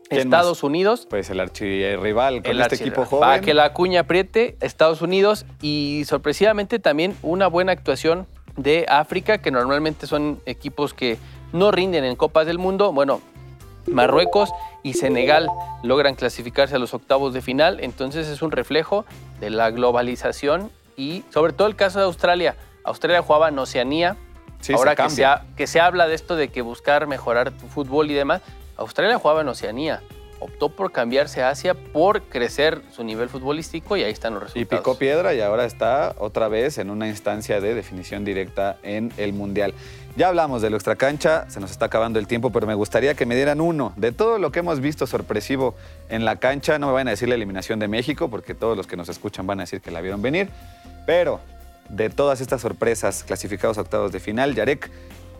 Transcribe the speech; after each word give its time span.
Estados 0.08 0.62
Unidos. 0.62 1.06
Pues 1.08 1.30
el 1.30 1.40
archirrival 1.40 2.42
con 2.42 2.50
el 2.50 2.60
este 2.60 2.76
equipo 2.76 3.06
joven. 3.06 3.20
Para 3.20 3.40
que 3.40 3.54
la 3.54 3.72
cuña 3.72 4.00
apriete, 4.00 4.56
Estados 4.60 5.00
Unidos 5.00 5.46
y 5.62 6.02
sorpresivamente 6.06 6.78
también 6.78 7.16
una 7.22 7.46
buena 7.46 7.72
actuación 7.72 8.26
de 8.56 8.84
África, 8.88 9.38
que 9.38 9.50
normalmente 9.50 10.06
son 10.06 10.40
equipos 10.44 10.92
que 10.92 11.16
no 11.52 11.70
rinden 11.70 12.04
en 12.04 12.14
Copas 12.16 12.46
del 12.46 12.58
Mundo. 12.58 12.92
Bueno, 12.92 13.22
Marruecos 13.86 14.52
y 14.82 14.94
Senegal 14.94 15.48
logran 15.82 16.14
clasificarse 16.14 16.76
a 16.76 16.78
los 16.78 16.94
octavos 16.94 17.34
de 17.34 17.42
final, 17.42 17.80
entonces 17.80 18.28
es 18.28 18.42
un 18.42 18.50
reflejo 18.50 19.04
de 19.40 19.50
la 19.50 19.70
globalización 19.70 20.70
y 20.96 21.24
sobre 21.30 21.52
todo 21.52 21.68
el 21.68 21.76
caso 21.76 21.98
de 21.98 22.04
Australia. 22.04 22.56
Australia 22.84 23.22
jugaba 23.22 23.48
en 23.48 23.58
Oceanía, 23.58 24.16
ahora 24.74 24.94
que 24.94 25.10
se, 25.10 25.26
que 25.56 25.66
se 25.66 25.80
habla 25.80 26.06
de 26.06 26.14
esto 26.14 26.36
de 26.36 26.48
que 26.48 26.62
buscar 26.62 27.06
mejorar 27.06 27.50
tu 27.50 27.66
fútbol 27.68 28.10
y 28.10 28.14
demás, 28.14 28.42
Australia 28.76 29.18
jugaba 29.18 29.42
en 29.42 29.48
Oceanía 29.48 30.02
optó 30.42 30.68
por 30.70 30.92
cambiarse 30.92 31.42
a 31.42 31.50
Asia 31.50 31.74
por 31.74 32.22
crecer 32.22 32.82
su 32.90 33.04
nivel 33.04 33.28
futbolístico 33.28 33.96
y 33.96 34.02
ahí 34.02 34.12
están 34.12 34.34
los 34.34 34.42
resultados. 34.42 34.72
Y 34.72 34.76
picó 34.76 34.98
piedra 34.98 35.34
y 35.34 35.40
ahora 35.40 35.64
está 35.64 36.14
otra 36.18 36.48
vez 36.48 36.78
en 36.78 36.90
una 36.90 37.08
instancia 37.08 37.60
de 37.60 37.74
definición 37.74 38.24
directa 38.24 38.78
en 38.82 39.12
el 39.16 39.32
Mundial. 39.32 39.74
Ya 40.16 40.28
hablamos 40.28 40.60
de 40.60 40.68
lo 40.68 40.76
extracancha, 40.76 41.48
se 41.48 41.58
nos 41.60 41.70
está 41.70 41.86
acabando 41.86 42.18
el 42.18 42.26
tiempo, 42.26 42.50
pero 42.50 42.66
me 42.66 42.74
gustaría 42.74 43.14
que 43.14 43.24
me 43.24 43.34
dieran 43.34 43.60
uno 43.60 43.94
de 43.96 44.12
todo 44.12 44.38
lo 44.38 44.52
que 44.52 44.58
hemos 44.58 44.80
visto 44.80 45.06
sorpresivo 45.06 45.74
en 46.10 46.24
la 46.24 46.36
cancha. 46.36 46.78
No 46.78 46.88
me 46.88 46.92
van 46.92 47.08
a 47.08 47.12
decir 47.12 47.28
la 47.28 47.34
eliminación 47.34 47.78
de 47.78 47.88
México, 47.88 48.28
porque 48.28 48.54
todos 48.54 48.76
los 48.76 48.86
que 48.86 48.96
nos 48.96 49.08
escuchan 49.08 49.46
van 49.46 49.60
a 49.60 49.62
decir 49.62 49.80
que 49.80 49.90
la 49.90 50.02
vieron 50.02 50.20
venir, 50.20 50.50
pero 51.06 51.40
de 51.88 52.10
todas 52.10 52.40
estas 52.40 52.60
sorpresas 52.60 53.24
clasificados 53.24 53.78
a 53.78 53.82
octavos 53.82 54.12
de 54.12 54.20
final, 54.20 54.54
Yarek, 54.54 54.90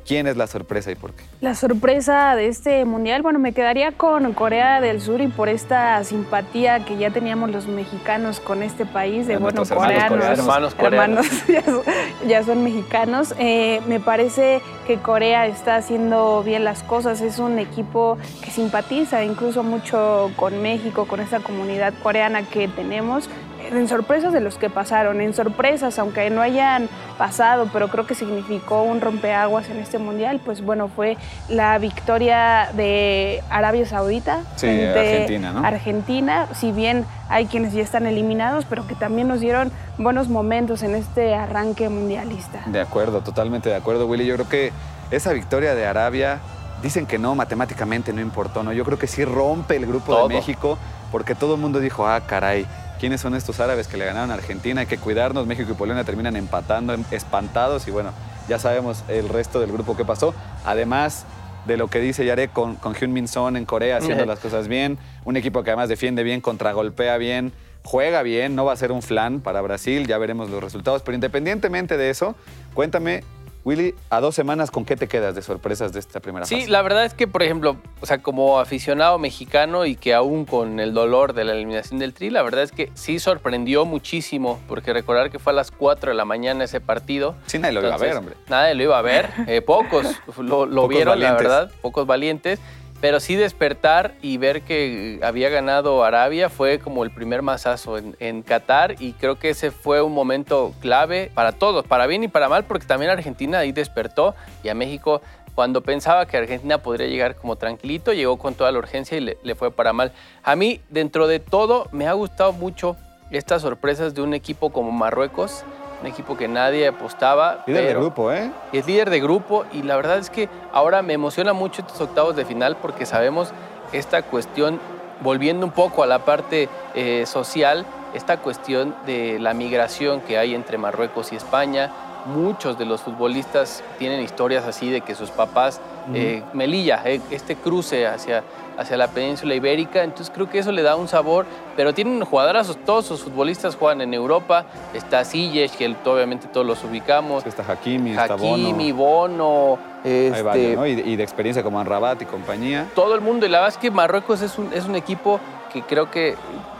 ¿Quién 0.06 0.26
es 0.26 0.36
la 0.36 0.46
sorpresa 0.46 0.90
y 0.90 0.96
por 0.96 1.12
qué? 1.12 1.22
La 1.40 1.54
sorpresa 1.54 2.34
de 2.34 2.48
este 2.48 2.84
mundial, 2.84 3.22
bueno, 3.22 3.38
me 3.38 3.52
quedaría 3.52 3.92
con 3.92 4.32
Corea 4.32 4.80
del 4.80 5.00
Sur 5.00 5.20
y 5.20 5.28
por 5.28 5.48
esta 5.48 6.02
simpatía 6.02 6.84
que 6.84 6.96
ya 6.96 7.10
teníamos 7.10 7.50
los 7.50 7.66
mexicanos 7.68 8.40
con 8.40 8.62
este 8.62 8.84
país, 8.84 9.26
de 9.26 9.36
bueno, 9.36 9.62
coreanos, 9.64 10.38
hermanos, 10.38 10.74
coreanos. 10.74 11.26
ya, 12.26 12.42
son, 12.42 12.64
mexicanos. 12.64 13.34
Eh, 13.38 13.80
me 13.86 14.00
parece 14.00 14.60
que 14.86 14.98
Corea 14.98 15.46
está 15.46 15.76
haciendo 15.76 16.42
bien 16.42 16.64
las 16.64 16.82
cosas, 16.82 17.20
es 17.20 17.38
un 17.38 17.58
equipo 17.58 18.18
que 18.44 18.50
simpatiza 18.50 19.22
incluso 19.24 19.62
mucho 19.62 20.32
con 20.36 20.60
México, 20.62 21.06
con 21.06 21.20
esta 21.20 21.40
comunidad 21.40 21.94
coreana 22.02 22.42
que 22.42 22.66
tenemos 22.68 23.28
en 23.76 23.88
sorpresas 23.88 24.32
de 24.32 24.40
los 24.40 24.58
que 24.58 24.70
pasaron, 24.70 25.20
en 25.20 25.34
sorpresas, 25.34 25.98
aunque 25.98 26.28
no 26.30 26.40
hayan 26.40 26.88
pasado, 27.18 27.68
pero 27.72 27.88
creo 27.88 28.06
que 28.06 28.14
significó 28.14 28.82
un 28.82 29.00
rompeaguas 29.00 29.68
en 29.70 29.78
este 29.78 29.98
mundial, 29.98 30.40
pues 30.44 30.62
bueno, 30.62 30.88
fue 30.88 31.16
la 31.48 31.78
victoria 31.78 32.70
de 32.74 33.42
Arabia 33.50 33.86
Saudita 33.86 34.42
sí, 34.56 34.68
Argentina, 34.68 35.52
¿no? 35.52 35.64
Argentina, 35.64 36.48
si 36.54 36.72
bien 36.72 37.04
hay 37.28 37.46
quienes 37.46 37.72
ya 37.72 37.82
están 37.82 38.06
eliminados, 38.06 38.64
pero 38.68 38.86
que 38.86 38.94
también 38.94 39.28
nos 39.28 39.40
dieron 39.40 39.72
buenos 39.98 40.28
momentos 40.28 40.82
en 40.82 40.94
este 40.94 41.34
arranque 41.34 41.88
mundialista. 41.88 42.62
De 42.66 42.80
acuerdo, 42.80 43.20
totalmente 43.20 43.68
de 43.68 43.76
acuerdo, 43.76 44.06
Willy. 44.06 44.26
Yo 44.26 44.34
creo 44.34 44.48
que 44.48 44.72
esa 45.10 45.32
victoria 45.32 45.74
de 45.74 45.86
Arabia, 45.86 46.40
dicen 46.82 47.06
que 47.06 47.18
no, 47.18 47.34
matemáticamente 47.34 48.12
no 48.12 48.20
importó, 48.20 48.62
¿no? 48.62 48.72
Yo 48.72 48.84
creo 48.84 48.98
que 48.98 49.06
sí 49.06 49.24
rompe 49.24 49.76
el 49.76 49.86
grupo 49.86 50.28
de 50.28 50.34
México, 50.34 50.78
porque 51.10 51.34
todo 51.34 51.54
el 51.54 51.60
mundo 51.60 51.78
dijo, 51.78 52.06
ah, 52.06 52.20
caray, 52.26 52.66
quiénes 53.02 53.20
son 53.20 53.34
estos 53.34 53.58
árabes 53.58 53.88
que 53.88 53.96
le 53.96 54.04
ganaron 54.04 54.30
a 54.30 54.34
Argentina, 54.34 54.82
hay 54.82 54.86
que 54.86 54.96
cuidarnos, 54.96 55.44
México 55.44 55.72
y 55.72 55.74
Polonia 55.74 56.04
terminan 56.04 56.36
empatando, 56.36 56.94
espantados 57.10 57.88
y 57.88 57.90
bueno, 57.90 58.12
ya 58.48 58.60
sabemos 58.60 59.02
el 59.08 59.28
resto 59.28 59.58
del 59.58 59.72
grupo 59.72 59.96
que 59.96 60.04
pasó. 60.04 60.36
Además 60.64 61.26
de 61.66 61.76
lo 61.76 61.88
que 61.88 61.98
dice 61.98 62.24
Yare 62.24 62.46
con, 62.46 62.76
con 62.76 62.94
Hyun 62.94 63.12
Min 63.12 63.26
Son 63.26 63.56
en 63.56 63.64
Corea 63.64 63.96
haciendo 63.96 64.24
las 64.24 64.38
cosas 64.38 64.68
bien, 64.68 64.98
un 65.24 65.36
equipo 65.36 65.64
que 65.64 65.70
además 65.70 65.88
defiende 65.88 66.22
bien, 66.22 66.40
contragolpea 66.40 67.16
bien, 67.16 67.52
juega 67.82 68.22
bien, 68.22 68.54
no 68.54 68.64
va 68.64 68.72
a 68.72 68.76
ser 68.76 68.92
un 68.92 69.02
flan 69.02 69.40
para 69.40 69.60
Brasil, 69.62 70.06
ya 70.06 70.16
veremos 70.18 70.48
los 70.48 70.62
resultados, 70.62 71.02
pero 71.02 71.16
independientemente 71.16 71.96
de 71.96 72.08
eso, 72.08 72.36
cuéntame 72.72 73.24
Willy, 73.64 73.94
a 74.10 74.20
dos 74.20 74.34
semanas, 74.34 74.72
¿con 74.72 74.84
qué 74.84 74.96
te 74.96 75.06
quedas 75.06 75.36
de 75.36 75.42
sorpresas 75.42 75.92
de 75.92 76.00
esta 76.00 76.18
primera 76.18 76.46
sí, 76.46 76.56
fase? 76.56 76.66
Sí, 76.66 76.70
la 76.70 76.82
verdad 76.82 77.04
es 77.04 77.14
que, 77.14 77.28
por 77.28 77.44
ejemplo, 77.44 77.76
o 78.00 78.06
sea, 78.06 78.18
como 78.18 78.58
aficionado 78.58 79.18
mexicano 79.18 79.86
y 79.86 79.94
que 79.94 80.14
aún 80.14 80.44
con 80.44 80.80
el 80.80 80.92
dolor 80.94 81.32
de 81.32 81.44
la 81.44 81.52
eliminación 81.52 82.00
del 82.00 82.12
Tri, 82.12 82.30
la 82.30 82.42
verdad 82.42 82.64
es 82.64 82.72
que 82.72 82.90
sí 82.94 83.20
sorprendió 83.20 83.84
muchísimo, 83.84 84.60
porque 84.66 84.92
recordar 84.92 85.30
que 85.30 85.38
fue 85.38 85.52
a 85.52 85.56
las 85.56 85.70
4 85.70 86.10
de 86.10 86.16
la 86.16 86.24
mañana 86.24 86.64
ese 86.64 86.80
partido. 86.80 87.36
Sí, 87.46 87.60
nadie 87.60 87.74
lo 87.74 87.86
iba 87.86 87.94
a 87.94 87.98
ver, 87.98 88.16
hombre. 88.16 88.34
Nadie 88.48 88.74
lo 88.74 88.82
iba 88.82 88.98
a 88.98 89.02
ver. 89.02 89.30
Eh, 89.46 89.60
pocos 89.60 90.06
lo, 90.38 90.88
vieron, 90.88 91.20
la 91.20 91.34
verdad, 91.34 91.70
pocos 91.82 92.06
valientes. 92.06 92.58
Pero 93.02 93.18
sí 93.18 93.34
despertar 93.34 94.14
y 94.22 94.36
ver 94.36 94.62
que 94.62 95.18
había 95.24 95.48
ganado 95.48 96.04
Arabia 96.04 96.48
fue 96.48 96.78
como 96.78 97.02
el 97.02 97.10
primer 97.10 97.42
masazo 97.42 97.98
en, 97.98 98.42
Qatar 98.42 98.94
y 99.02 99.14
creo 99.14 99.40
que 99.40 99.50
ese 99.50 99.72
fue 99.72 100.00
un 100.02 100.14
momento 100.14 100.72
clave 100.80 101.32
para 101.34 101.50
todos, 101.50 101.84
para 101.84 102.06
bien 102.06 102.22
y 102.22 102.28
para 102.28 102.48
mal, 102.48 102.62
porque 102.62 102.86
también 102.86 103.10
Argentina 103.10 103.58
ahí 103.58 103.72
despertó 103.72 104.36
y 104.62 104.68
a 104.68 104.74
México 104.74 105.20
cuando 105.56 105.80
pensaba 105.80 106.26
que 106.26 106.36
Argentina 106.36 106.78
podría 106.78 107.08
llegar 107.08 107.34
como 107.34 107.56
tranquilito, 107.56 108.12
llegó 108.12 108.38
con 108.38 108.54
toda 108.54 108.70
la 108.70 108.78
urgencia 108.78 109.18
y 109.18 109.20
le, 109.20 109.36
le 109.42 109.56
fue 109.56 109.72
para 109.72 109.92
mal. 109.92 110.12
A 110.44 110.54
mí, 110.54 110.80
dentro 110.88 111.26
de 111.26 111.40
todo, 111.40 111.88
me 111.90 112.06
ha 112.06 112.12
gustado 112.12 112.52
mucho 112.52 112.96
estas 113.32 113.62
sorpresas 113.62 114.14
de 114.14 114.22
un 114.22 114.32
equipo 114.32 114.70
como 114.70 114.92
Marruecos 114.92 115.64
un 116.02 116.08
equipo 116.08 116.36
que 116.36 116.48
nadie 116.48 116.88
apostaba. 116.88 117.62
Líder 117.66 117.86
de 117.86 117.94
grupo, 117.94 118.32
¿eh? 118.32 118.50
Es 118.72 118.86
líder 118.86 119.08
de 119.08 119.20
grupo 119.20 119.64
y 119.72 119.82
la 119.82 119.96
verdad 119.96 120.18
es 120.18 120.30
que 120.30 120.48
ahora 120.72 121.00
me 121.02 121.14
emociona 121.14 121.52
mucho 121.52 121.82
estos 121.82 122.00
octavos 122.00 122.36
de 122.36 122.44
final 122.44 122.76
porque 122.76 123.06
sabemos 123.06 123.52
esta 123.92 124.22
cuestión, 124.22 124.80
volviendo 125.20 125.64
un 125.64 125.72
poco 125.72 126.02
a 126.02 126.06
la 126.06 126.20
parte 126.20 126.68
eh, 126.94 127.24
social, 127.26 127.86
esta 128.14 128.38
cuestión 128.38 128.94
de 129.06 129.38
la 129.38 129.54
migración 129.54 130.20
que 130.20 130.38
hay 130.38 130.54
entre 130.54 130.76
Marruecos 130.76 131.32
y 131.32 131.36
España. 131.36 131.90
Muchos 132.26 132.78
de 132.78 132.84
los 132.84 133.00
futbolistas 133.00 133.82
tienen 133.98 134.20
historias 134.20 134.64
así 134.64 134.90
de 134.90 135.00
que 135.00 135.14
sus 135.14 135.30
papás, 135.30 135.80
eh, 136.14 136.42
Melilla, 136.52 137.02
eh, 137.04 137.20
este 137.30 137.56
cruce 137.56 138.06
hacia 138.06 138.44
hacia 138.76 138.96
la 138.96 139.08
península 139.08 139.54
ibérica, 139.54 140.02
entonces 140.02 140.32
creo 140.34 140.48
que 140.48 140.58
eso 140.58 140.72
le 140.72 140.82
da 140.82 140.96
un 140.96 141.08
sabor, 141.08 141.46
pero 141.76 141.92
tienen 141.94 142.24
jugadoras, 142.24 142.76
todos 142.84 143.06
sus 143.06 143.22
futbolistas 143.22 143.76
juegan 143.76 144.00
en 144.00 144.14
Europa, 144.14 144.66
está 144.94 145.24
Siles, 145.24 145.72
que 145.72 145.94
obviamente 146.04 146.48
todos 146.48 146.66
los 146.66 146.82
ubicamos. 146.84 147.44
Está 147.46 147.64
Hakimi, 147.70 148.10
está 148.12 148.34
Hakimi, 148.34 148.92
Bono. 148.92 149.78
Este, 150.04 150.76
y, 151.06 151.16
de, 151.16 151.22
experiencia 151.22 151.62
como 151.62 151.82
Rabat 151.84 152.20
y 152.22 152.24
compañía. 152.24 152.88
Todo 152.94 153.14
el 153.14 153.20
mundo, 153.20 153.46
y 153.46 153.48
la 153.48 153.58
verdad 153.58 153.74
es 153.74 153.78
que 153.78 153.90
Marruecos 153.90 154.42
es 154.42 154.58
un, 154.58 154.72
es 154.72 154.84
un 154.86 154.96
equipo 154.96 155.38
que 155.72 155.82
creo 155.82 156.10
que 156.10 156.34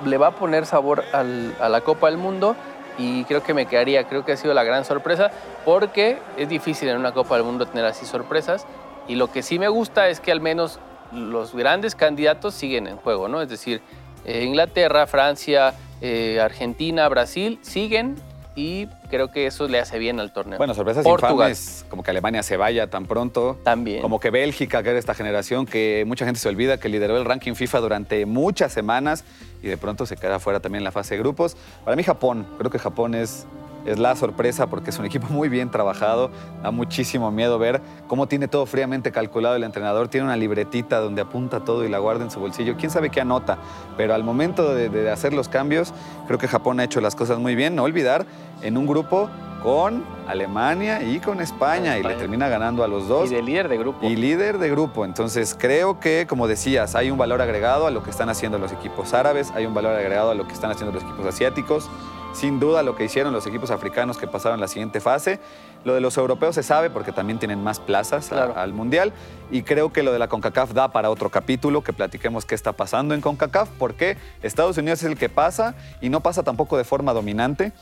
le 0.05 0.19
va 0.19 0.29
a 0.29 0.31
poner 0.33 0.67
sabor 0.67 1.05
a 1.13 1.23
la 1.69 1.81
Copa 1.83 2.09
del 2.09 2.19
Mundo 2.19 2.57
y 2.99 3.25
creo 3.25 3.43
que 3.43 3.55
me 3.55 3.67
quedaría, 3.67 4.05
creo 4.05 4.25
que 4.25 4.33
ha 4.33 4.37
sido 4.37 4.55
la 4.55 4.65
gran 4.65 4.85
sorpresa, 4.85 5.31
porque 5.65 6.19
es 6.37 6.49
difícil 6.49 6.89
en 6.89 6.99
una 6.99 7.13
Copa 7.13 7.37
del 7.37 7.45
Mundo 7.45 7.67
tener 7.67 7.85
así 7.85 8.05
sorpresas. 8.05 8.67
Y 9.09 9.15
lo 9.17 9.31
que 9.31 9.43
sí 9.43 9.59
me 9.59 9.69
gusta 9.69 10.09
es 10.09 10.21
que 10.21 10.31
al 10.31 10.41
menos 10.41 10.79
los 11.13 11.55
grandes 11.55 11.95
candidatos 11.95 12.55
siguen 12.55 12.87
en 12.87 12.97
juego, 12.97 13.29
¿no? 13.29 13.43
Es 13.43 13.49
decir, 13.49 13.83
eh, 14.25 14.45
Inglaterra, 14.45 15.07
Francia, 15.07 15.75
eh, 16.01 16.41
Argentina, 16.41 17.09
Brasil 17.09 17.59
siguen 17.63 18.17
y 18.55 18.87
creo 19.09 19.31
que 19.31 19.47
eso 19.47 19.67
le 19.67 19.79
hace 19.79 19.99
bien 19.99 20.21
al 20.21 20.33
torneo. 20.33 20.59
Bueno, 20.59 20.75
sorpresas 20.75 21.07
infames, 21.07 21.87
como 21.89 22.03
que 22.03 22.11
Alemania 22.11 22.43
se 22.43 22.57
vaya 22.57 22.89
tan 22.89 23.07
pronto. 23.07 23.59
También. 23.65 24.03
Como 24.03 24.21
que 24.21 24.31
Bélgica, 24.31 24.83
que 24.83 24.91
era 24.91 24.99
esta 24.99 25.15
generación 25.15 25.65
que 25.65 26.05
mucha 26.07 26.25
gente 26.25 26.41
se 26.41 26.49
olvida, 26.49 26.79
que 26.79 26.89
lideró 26.89 27.17
el 27.17 27.25
ranking 27.25 27.55
FIFA 27.55 27.81
durante 27.81 28.27
muchas 28.27 28.73
semanas 28.73 29.25
y 29.63 29.69
de 29.69 29.77
pronto 29.77 30.07
se 30.07 30.17
queda 30.17 30.39
fuera 30.39 30.61
también 30.61 30.81
en 30.81 30.85
la 30.85 30.93
fase 30.93 31.15
de 31.15 31.21
grupos. 31.21 31.57
Para 31.85 31.97
mí 31.97 32.03
Japón, 32.03 32.47
creo 32.59 32.71
que 32.71 32.79
Japón 32.79 33.15
es 33.15 33.47
es 33.85 33.99
la 33.99 34.17
sorpresa 34.17 34.67
porque 34.69 34.91
es 34.91 34.99
un 34.99 35.05
equipo 35.13 35.29
muy 35.29 35.49
bien 35.49 35.71
trabajado. 35.71 36.31
Da 36.63 36.71
muchísimo 36.71 37.31
miedo 37.31 37.59
ver 37.59 37.81
cómo 38.09 38.27
tiene 38.27 38.49
todo 38.49 38.67
fríamente 38.67 39.13
calculado 39.13 39.57
el 39.57 39.65
entrenador. 39.65 40.09
Tiene 40.09 40.27
una 40.27 40.37
libretita 40.37 41.01
donde 41.01 41.23
apunta 41.23 41.61
todo 41.61 41.85
y 41.85 41.89
la 41.89 41.99
guarda 41.99 42.25
en 42.25 42.31
su 42.31 42.41
bolsillo. 42.41 42.77
Quién 42.77 42.91
sabe 42.91 43.11
qué 43.11 43.21
anota, 43.21 43.59
pero 43.97 44.15
al 44.15 44.25
momento 44.25 44.75
de, 44.75 45.11
hacer 45.11 45.33
los 45.33 45.49
cambios, 45.49 45.93
creo 46.27 46.39
que 46.39 46.49
Japón 46.49 46.81
ha 46.81 46.85
hecho 46.85 47.01
las 47.01 47.15
cosas 47.15 47.39
muy 47.39 47.55
bien. 47.55 47.75
No 47.75 47.83
olvidar, 47.83 48.27
en 48.63 48.77
un 48.77 48.87
grupo 48.87 49.29
con 49.63 50.05
Alemania 50.27 51.03
y 51.03 51.21
con 51.21 51.41
España, 51.41 51.97
y 51.97 52.03
le 52.03 52.15
termina 52.15 52.49
ganando 52.49 52.83
a 52.83 52.89
los 52.89 53.07
dos. 53.07 53.31
Y 53.31 53.35
de 53.35 53.43
líder 53.43 53.69
de 53.69 53.79
grupo. 53.79 54.05
Y 54.05 54.17
líder 54.17 54.59
de 54.59 54.71
grupo. 54.71 55.05
Entonces 55.05 55.57
creo 55.59 56.01
que, 56.01 56.27
como 56.29 56.49
decías, 56.49 56.97
hay 56.97 57.11
un 57.11 57.19
valor 57.19 57.41
agregado 57.41 57.87
a 57.87 57.91
lo 57.91 58.03
que 58.03 58.11
están 58.11 58.29
haciendo 58.29 58.59
los 58.59 58.73
equipos 58.73 59.15
árabes, 59.15 59.53
hay 59.55 59.67
un 59.67 59.75
valor 59.75 59.95
agregado 59.95 60.31
a 60.31 60.35
lo 60.35 60.47
que 60.47 60.53
están 60.53 60.71
haciendo 60.71 60.93
los 60.93 61.05
equipos 61.05 61.27
asiáticos 61.27 61.89
sin 62.33 62.61
duda 62.61 62.83
lo 62.83 62.97
que 62.97 63.05
hicieron 63.05 63.33
los 63.33 63.47
equipos 63.47 63.71
africanos 63.71 64.17
que 64.17 64.27
pasaron 64.27 64.61
la 64.61 64.69
siguiente 64.69 65.01
fase. 65.01 65.39
Lo 65.85 65.95
de 65.95 66.01
los 66.01 66.17
europeos 66.17 66.55
se 66.55 66.63
sabe 66.63 66.91
porque 66.91 67.13
también 67.13 67.39
tienen 67.39 67.63
más 67.63 67.81
plazas 67.81 68.33
al 68.33 68.73
Mundial. 68.73 69.13
Y 69.51 69.63
creo 69.63 69.93
que 69.93 70.03
lo 70.03 70.13
de 70.13 70.19
la 70.19 70.29
CONCACAF 70.29 70.73
da 70.73 70.93
para 70.93 71.11
otro 71.11 71.31
capítulo, 71.31 71.83
que 71.83 71.93
platiquemos 71.93 72.45
qué 72.45 72.55
está 72.55 72.73
pasando 72.73 73.15
en 73.15 73.21
CONCACAF, 73.21 73.69
porque 73.79 74.17
Estados 74.43 74.79
Unidos 74.79 75.03
es 75.03 75.11
el 75.11 75.19
que 75.19 75.29
pasa 75.29 75.75
y 76.01 76.09
no 76.09 76.21
pasa 76.21 76.43
tampoco 76.43 76.77
de 76.77 76.85
forma 76.85 77.13
dominante. 77.13 77.73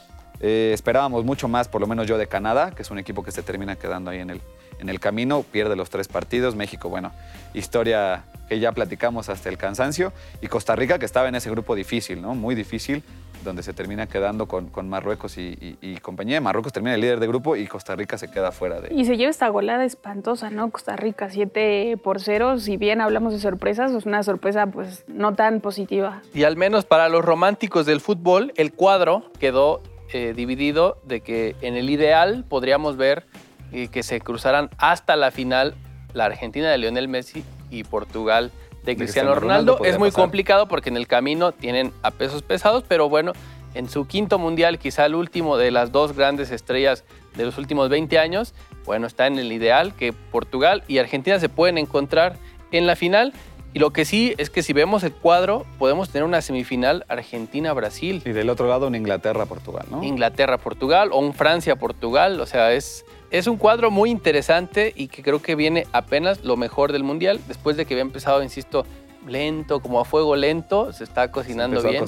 Eh, 0.41 0.71
esperábamos 0.73 1.25
mucho 1.25 1.49
más, 1.49 1.69
por 1.69 1.83
lo 1.83 1.87
menos 1.87 2.07
yo, 2.07 2.17
de 2.17 2.27
Canadá, 2.27 2.71
que 2.71 2.83
es 2.83 2.91
un 2.91 2.99
equipo 2.99 3.23
que 3.23 3.31
se 3.31 3.43
termina 3.43 3.77
quedando 3.77 4.11
ahí 4.11 4.21
en 4.21 4.31
el, 4.31 4.41
en 4.79 4.89
el 4.89 4.99
camino, 4.99 5.43
pierde 5.43 5.77
los 5.77 5.91
tres 5.91 6.09
partidos. 6.09 6.57
México, 6.57 6.89
bueno, 6.89 7.13
historia 7.53 8.25
que 8.49 8.59
ya 8.59 8.73
platicamos 8.73 9.29
hasta 9.29 9.51
el 9.51 9.59
cansancio. 9.59 10.13
Y 10.41 10.49
Costa 10.49 10.75
Rica, 10.75 10.99
que 10.99 11.05
estaba 11.05 11.29
en 11.29 11.35
ese 11.35 11.51
grupo 11.51 11.75
difícil, 11.75 12.23
¿no? 12.23 12.35
Muy 12.35 12.55
difícil 12.55 13.05
donde 13.45 13.63
se 13.63 13.73
termina 13.73 14.07
quedando 14.07 14.47
con, 14.47 14.89
Marruecos 14.89 15.37
y, 15.39 15.97
compañía. 16.03 16.41
Marruecos 16.41 16.73
termina 16.73 16.95
el 16.95 17.01
líder 17.01 17.21
de 17.21 17.27
grupo 17.27 17.57
y 17.57 17.67
Costa 17.67 17.95
Rica 17.97 18.19
se 18.19 18.31
queda 18.31 18.53
fuera 18.53 18.81
de... 18.81 18.93
Y 18.95 19.05
se 19.05 19.17
lleva 19.17 19.31
esta 19.31 19.49
golada 19.49 19.85
espantosa, 19.85 20.51
¿no? 20.51 20.71
Costa 20.71 20.97
Rica 20.97 21.31
7 21.31 21.99
por 22.03 22.21
0. 22.21 22.59
Si 22.59 22.77
bien 22.77 23.01
hablamos 23.01 23.33
de 23.33 23.41
sorpresas, 23.41 23.93
es 23.93 24.07
una 24.07 24.23
sorpresa 24.23 24.67
pues 24.67 25.05
no 25.09 25.35
tan 25.35 25.61
positiva. 25.61 26.23
Y 26.35 26.45
al 26.45 26.57
menos 26.57 26.85
para 26.85 27.09
los 27.09 27.25
románticos 27.25 27.87
del 27.87 28.01
fútbol, 28.01 28.53
el 28.57 28.73
cuadro 28.73 29.31
quedó 29.39 29.83
eh, 30.13 30.33
dividido 30.35 30.99
de 31.05 31.21
que 31.21 31.55
en 31.61 31.77
el 31.77 31.89
ideal 31.91 32.45
podríamos 32.49 32.97
ver 32.97 33.27
eh, 33.73 33.89
que 33.89 34.03
se 34.03 34.21
cruzaran 34.21 34.71
hasta 34.79 35.15
la 35.17 35.31
final 35.31 35.75
la 36.15 36.25
Argentina 36.25 36.69
de 36.71 36.79
Lionel 36.79 37.09
Messi 37.09 37.45
y 37.71 37.85
Portugal 37.85 38.51
de 38.85 38.97
Cristiano, 38.97 39.35
Ronaldo. 39.35 39.85
es 39.85 39.99
muy 39.99 40.11
complicado 40.11 40.69
porque 40.69 40.89
en 40.89 40.97
el 40.97 41.07
camino 41.07 41.53
tienen 41.53 41.93
a 42.03 42.11
pesos 42.11 42.43
pesados, 42.43 42.85
pero 42.87 43.09
bueno, 43.09 43.33
en 43.75 43.89
su 43.89 44.07
quinto 44.07 44.39
mundial, 44.39 44.79
quizá 44.79 45.07
el 45.07 45.15
último 45.15 45.57
de 45.57 45.71
las 45.71 45.93
dos 45.93 46.17
grandes 46.17 46.51
estrellas 46.51 47.05
de 47.37 47.45
los 47.45 47.59
últimos 47.59 47.89
20 47.89 48.19
años, 48.19 48.55
bueno, 48.85 49.07
está 49.07 49.27
en 49.27 49.39
el 49.39 49.53
ideal 49.53 49.95
que 49.95 50.13
Portugal 50.13 50.83
y 50.89 50.99
Argentina 50.99 51.39
se 51.39 51.49
pueden 51.49 51.79
encontrar 51.79 52.37
en 52.73 52.87
la 52.87 52.97
final. 52.97 53.33
Y 53.73 53.79
lo 53.79 53.93
que 53.93 54.05
sí 54.05 54.35
es 54.37 54.51
que 54.51 54.63
si 54.63 54.73
vemos 54.73 55.05
el 55.05 55.13
cuadro, 55.13 55.65
podemos 55.79 56.11
tener 56.11 56.25
una 56.25 56.43
semifinal 56.43 57.05
Argentina-Brasil. 57.09 58.23
Y 58.25 58.33
del 58.33 58.51
otro 58.51 58.67
lado 58.67 58.89
un 58.89 58.97
Inglaterra-Portugal, 58.97 59.87
¿no? 59.91 60.03
Inglaterra-Portugal 60.03 61.11
o 61.13 61.19
un 61.19 61.35
Francia-Portugal. 61.35 62.41
O 62.41 62.47
sea, 62.47 62.73
es, 62.73 63.05
es 63.31 63.47
un 63.47 63.59
cuadro 63.59 63.93
muy 63.93 64.11
interesante 64.11 64.93
y 64.97 65.07
que 65.07 65.23
creo 65.23 65.41
que 65.41 65.55
viene 65.55 65.87
apenas 65.93 66.45
lo 66.45 66.57
mejor 66.57 66.91
del 66.91 67.05
Mundial, 67.05 67.41
después 67.47 67.77
de 67.77 67.87
que 67.87 67.95
había 67.95 68.03
empezado, 68.03 68.43
insisto, 68.43 68.85
lento, 69.27 69.81
como 69.81 70.01
a 70.01 70.05
fuego 70.05 70.37
lento, 70.37 70.93
se 70.93 71.05
está 71.05 71.31
cocinando 71.31 71.83
bien. 71.83 72.05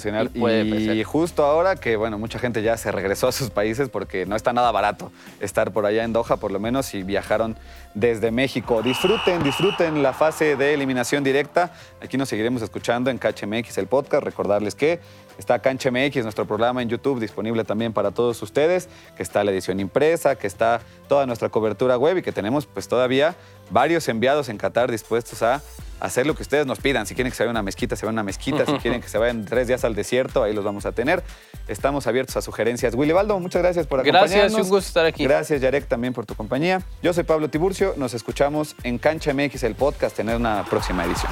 Y, 0.97 1.05
justo 1.05 1.45
ahora 1.45 1.77
que, 1.77 1.97
bueno, 1.97 2.19
mucha 2.19 2.39
gente 2.39 2.63
ya 2.63 2.77
se 2.77 2.91
regresó 2.91 3.29
a 3.29 3.33
sus 3.33 3.51
países 3.51 3.89
porque 3.89 4.27
no 4.27 4.37
está 4.37 4.53
nada 4.53 4.71
barato 4.71 5.13
estar 5.41 5.73
por 5.73 5.87
allá 5.87 6.05
en 6.05 6.13
Doha, 6.13 6.37
por 6.37 6.51
lo 6.51 6.61
menos 6.61 6.87
si 6.87 7.03
viajaron 7.03 7.57
desde 7.95 8.31
México. 8.31 8.83
Disfruten, 8.83 9.43
disfruten 9.43 10.03
la 10.03 10.13
fase 10.13 10.57
de 10.57 10.75
eliminación 10.75 11.23
directa. 11.25 11.73
Aquí 12.01 12.17
nos 12.17 12.29
seguiremos 12.29 12.63
escuchando 12.63 13.11
en 13.11 13.19
KHMX, 13.19 13.79
el 13.79 13.87
podcast. 13.87 14.25
Recordarles 14.25 14.75
que 14.75 15.01
está 15.39 15.59
Cancha 15.59 15.91
MX, 15.91 16.23
nuestro 16.23 16.47
programa 16.47 16.83
en 16.83 16.89
YouTube, 16.89 17.21
disponible 17.21 17.65
también 17.65 17.93
para 17.93 18.11
todos 18.11 18.41
ustedes, 18.43 18.89
que 19.17 19.23
está 19.23 19.45
la 19.45 19.51
edición 19.51 19.81
impresa, 19.81 20.37
que 20.37 20.47
está 20.47 20.81
toda 21.09 21.27
nuestra 21.27 21.49
cobertura 21.49 21.97
web 21.97 22.19
y 22.19 22.23
que 22.23 22.33
tenemos 22.33 22.67
pues 22.67 22.89
todavía 22.89 23.35
varios 23.71 24.09
enviados 24.09 24.49
en 24.49 24.59
Qatar 24.59 24.91
dispuestos 24.91 25.43
a 25.43 25.63
hacer 26.03 26.27
lo 26.27 26.35
que 26.35 26.43
ustedes 26.43 26.67
nos 26.67 26.81
pidan. 26.81 27.07
Si 27.07 27.15
quieren 27.15 27.31
que 27.31 27.37
se 27.37 27.45
vaya 27.45 27.51
a 27.51 27.53
una 27.53 27.63
mezquita, 27.63 27.95
se 27.95 28.05
vaya 28.05 28.11
a 28.11 28.15
una 28.15 28.23
mezquita. 28.25 28.67
Si 28.67 28.73
quieren 28.79 29.01
que 29.01 29.09
se 29.09 29.19
vayan 29.19 29.45
tres 29.45 29.69
días 29.69 29.85
al 29.85 29.95
desierto, 29.95 30.43
ahí 30.43 30.53
los 30.53 30.65
vamos 30.65 30.85
a 30.85 30.93
tener. 30.93 31.23
Estamos 31.69 32.09
abiertos 32.09 32.37
a 32.37 32.43
sugerencias. 32.43 32.95
Willy 32.95 33.13
Baldo, 33.13 33.39
muchas 33.39 33.63
gracias 33.63 33.87
por 33.87 34.01
acompañarnos. 34.01 34.33
Gracias, 34.33 34.55
un 34.55 34.69
gusto 34.69 34.89
estar 34.89 35.07
aquí. 35.07 35.23
Gracias, 35.23 35.61
Yarek, 35.61 35.87
también 35.87 36.13
por 36.13 36.27
tu 36.27 36.35
compañía. 36.35 36.83
Yo 37.03 37.13
soy 37.13 37.23
Pablo 37.23 37.49
Tiburcio. 37.49 37.95
Nos 37.97 38.15
escuchamos 38.15 38.75
en 38.83 38.99
Cancha 38.99 39.33
MX, 39.33 39.63
el 39.63 39.77
podcast, 39.77 40.17
tener 40.17 40.35
una 40.37 40.65
próxima 40.69 41.05
edición. 41.05 41.31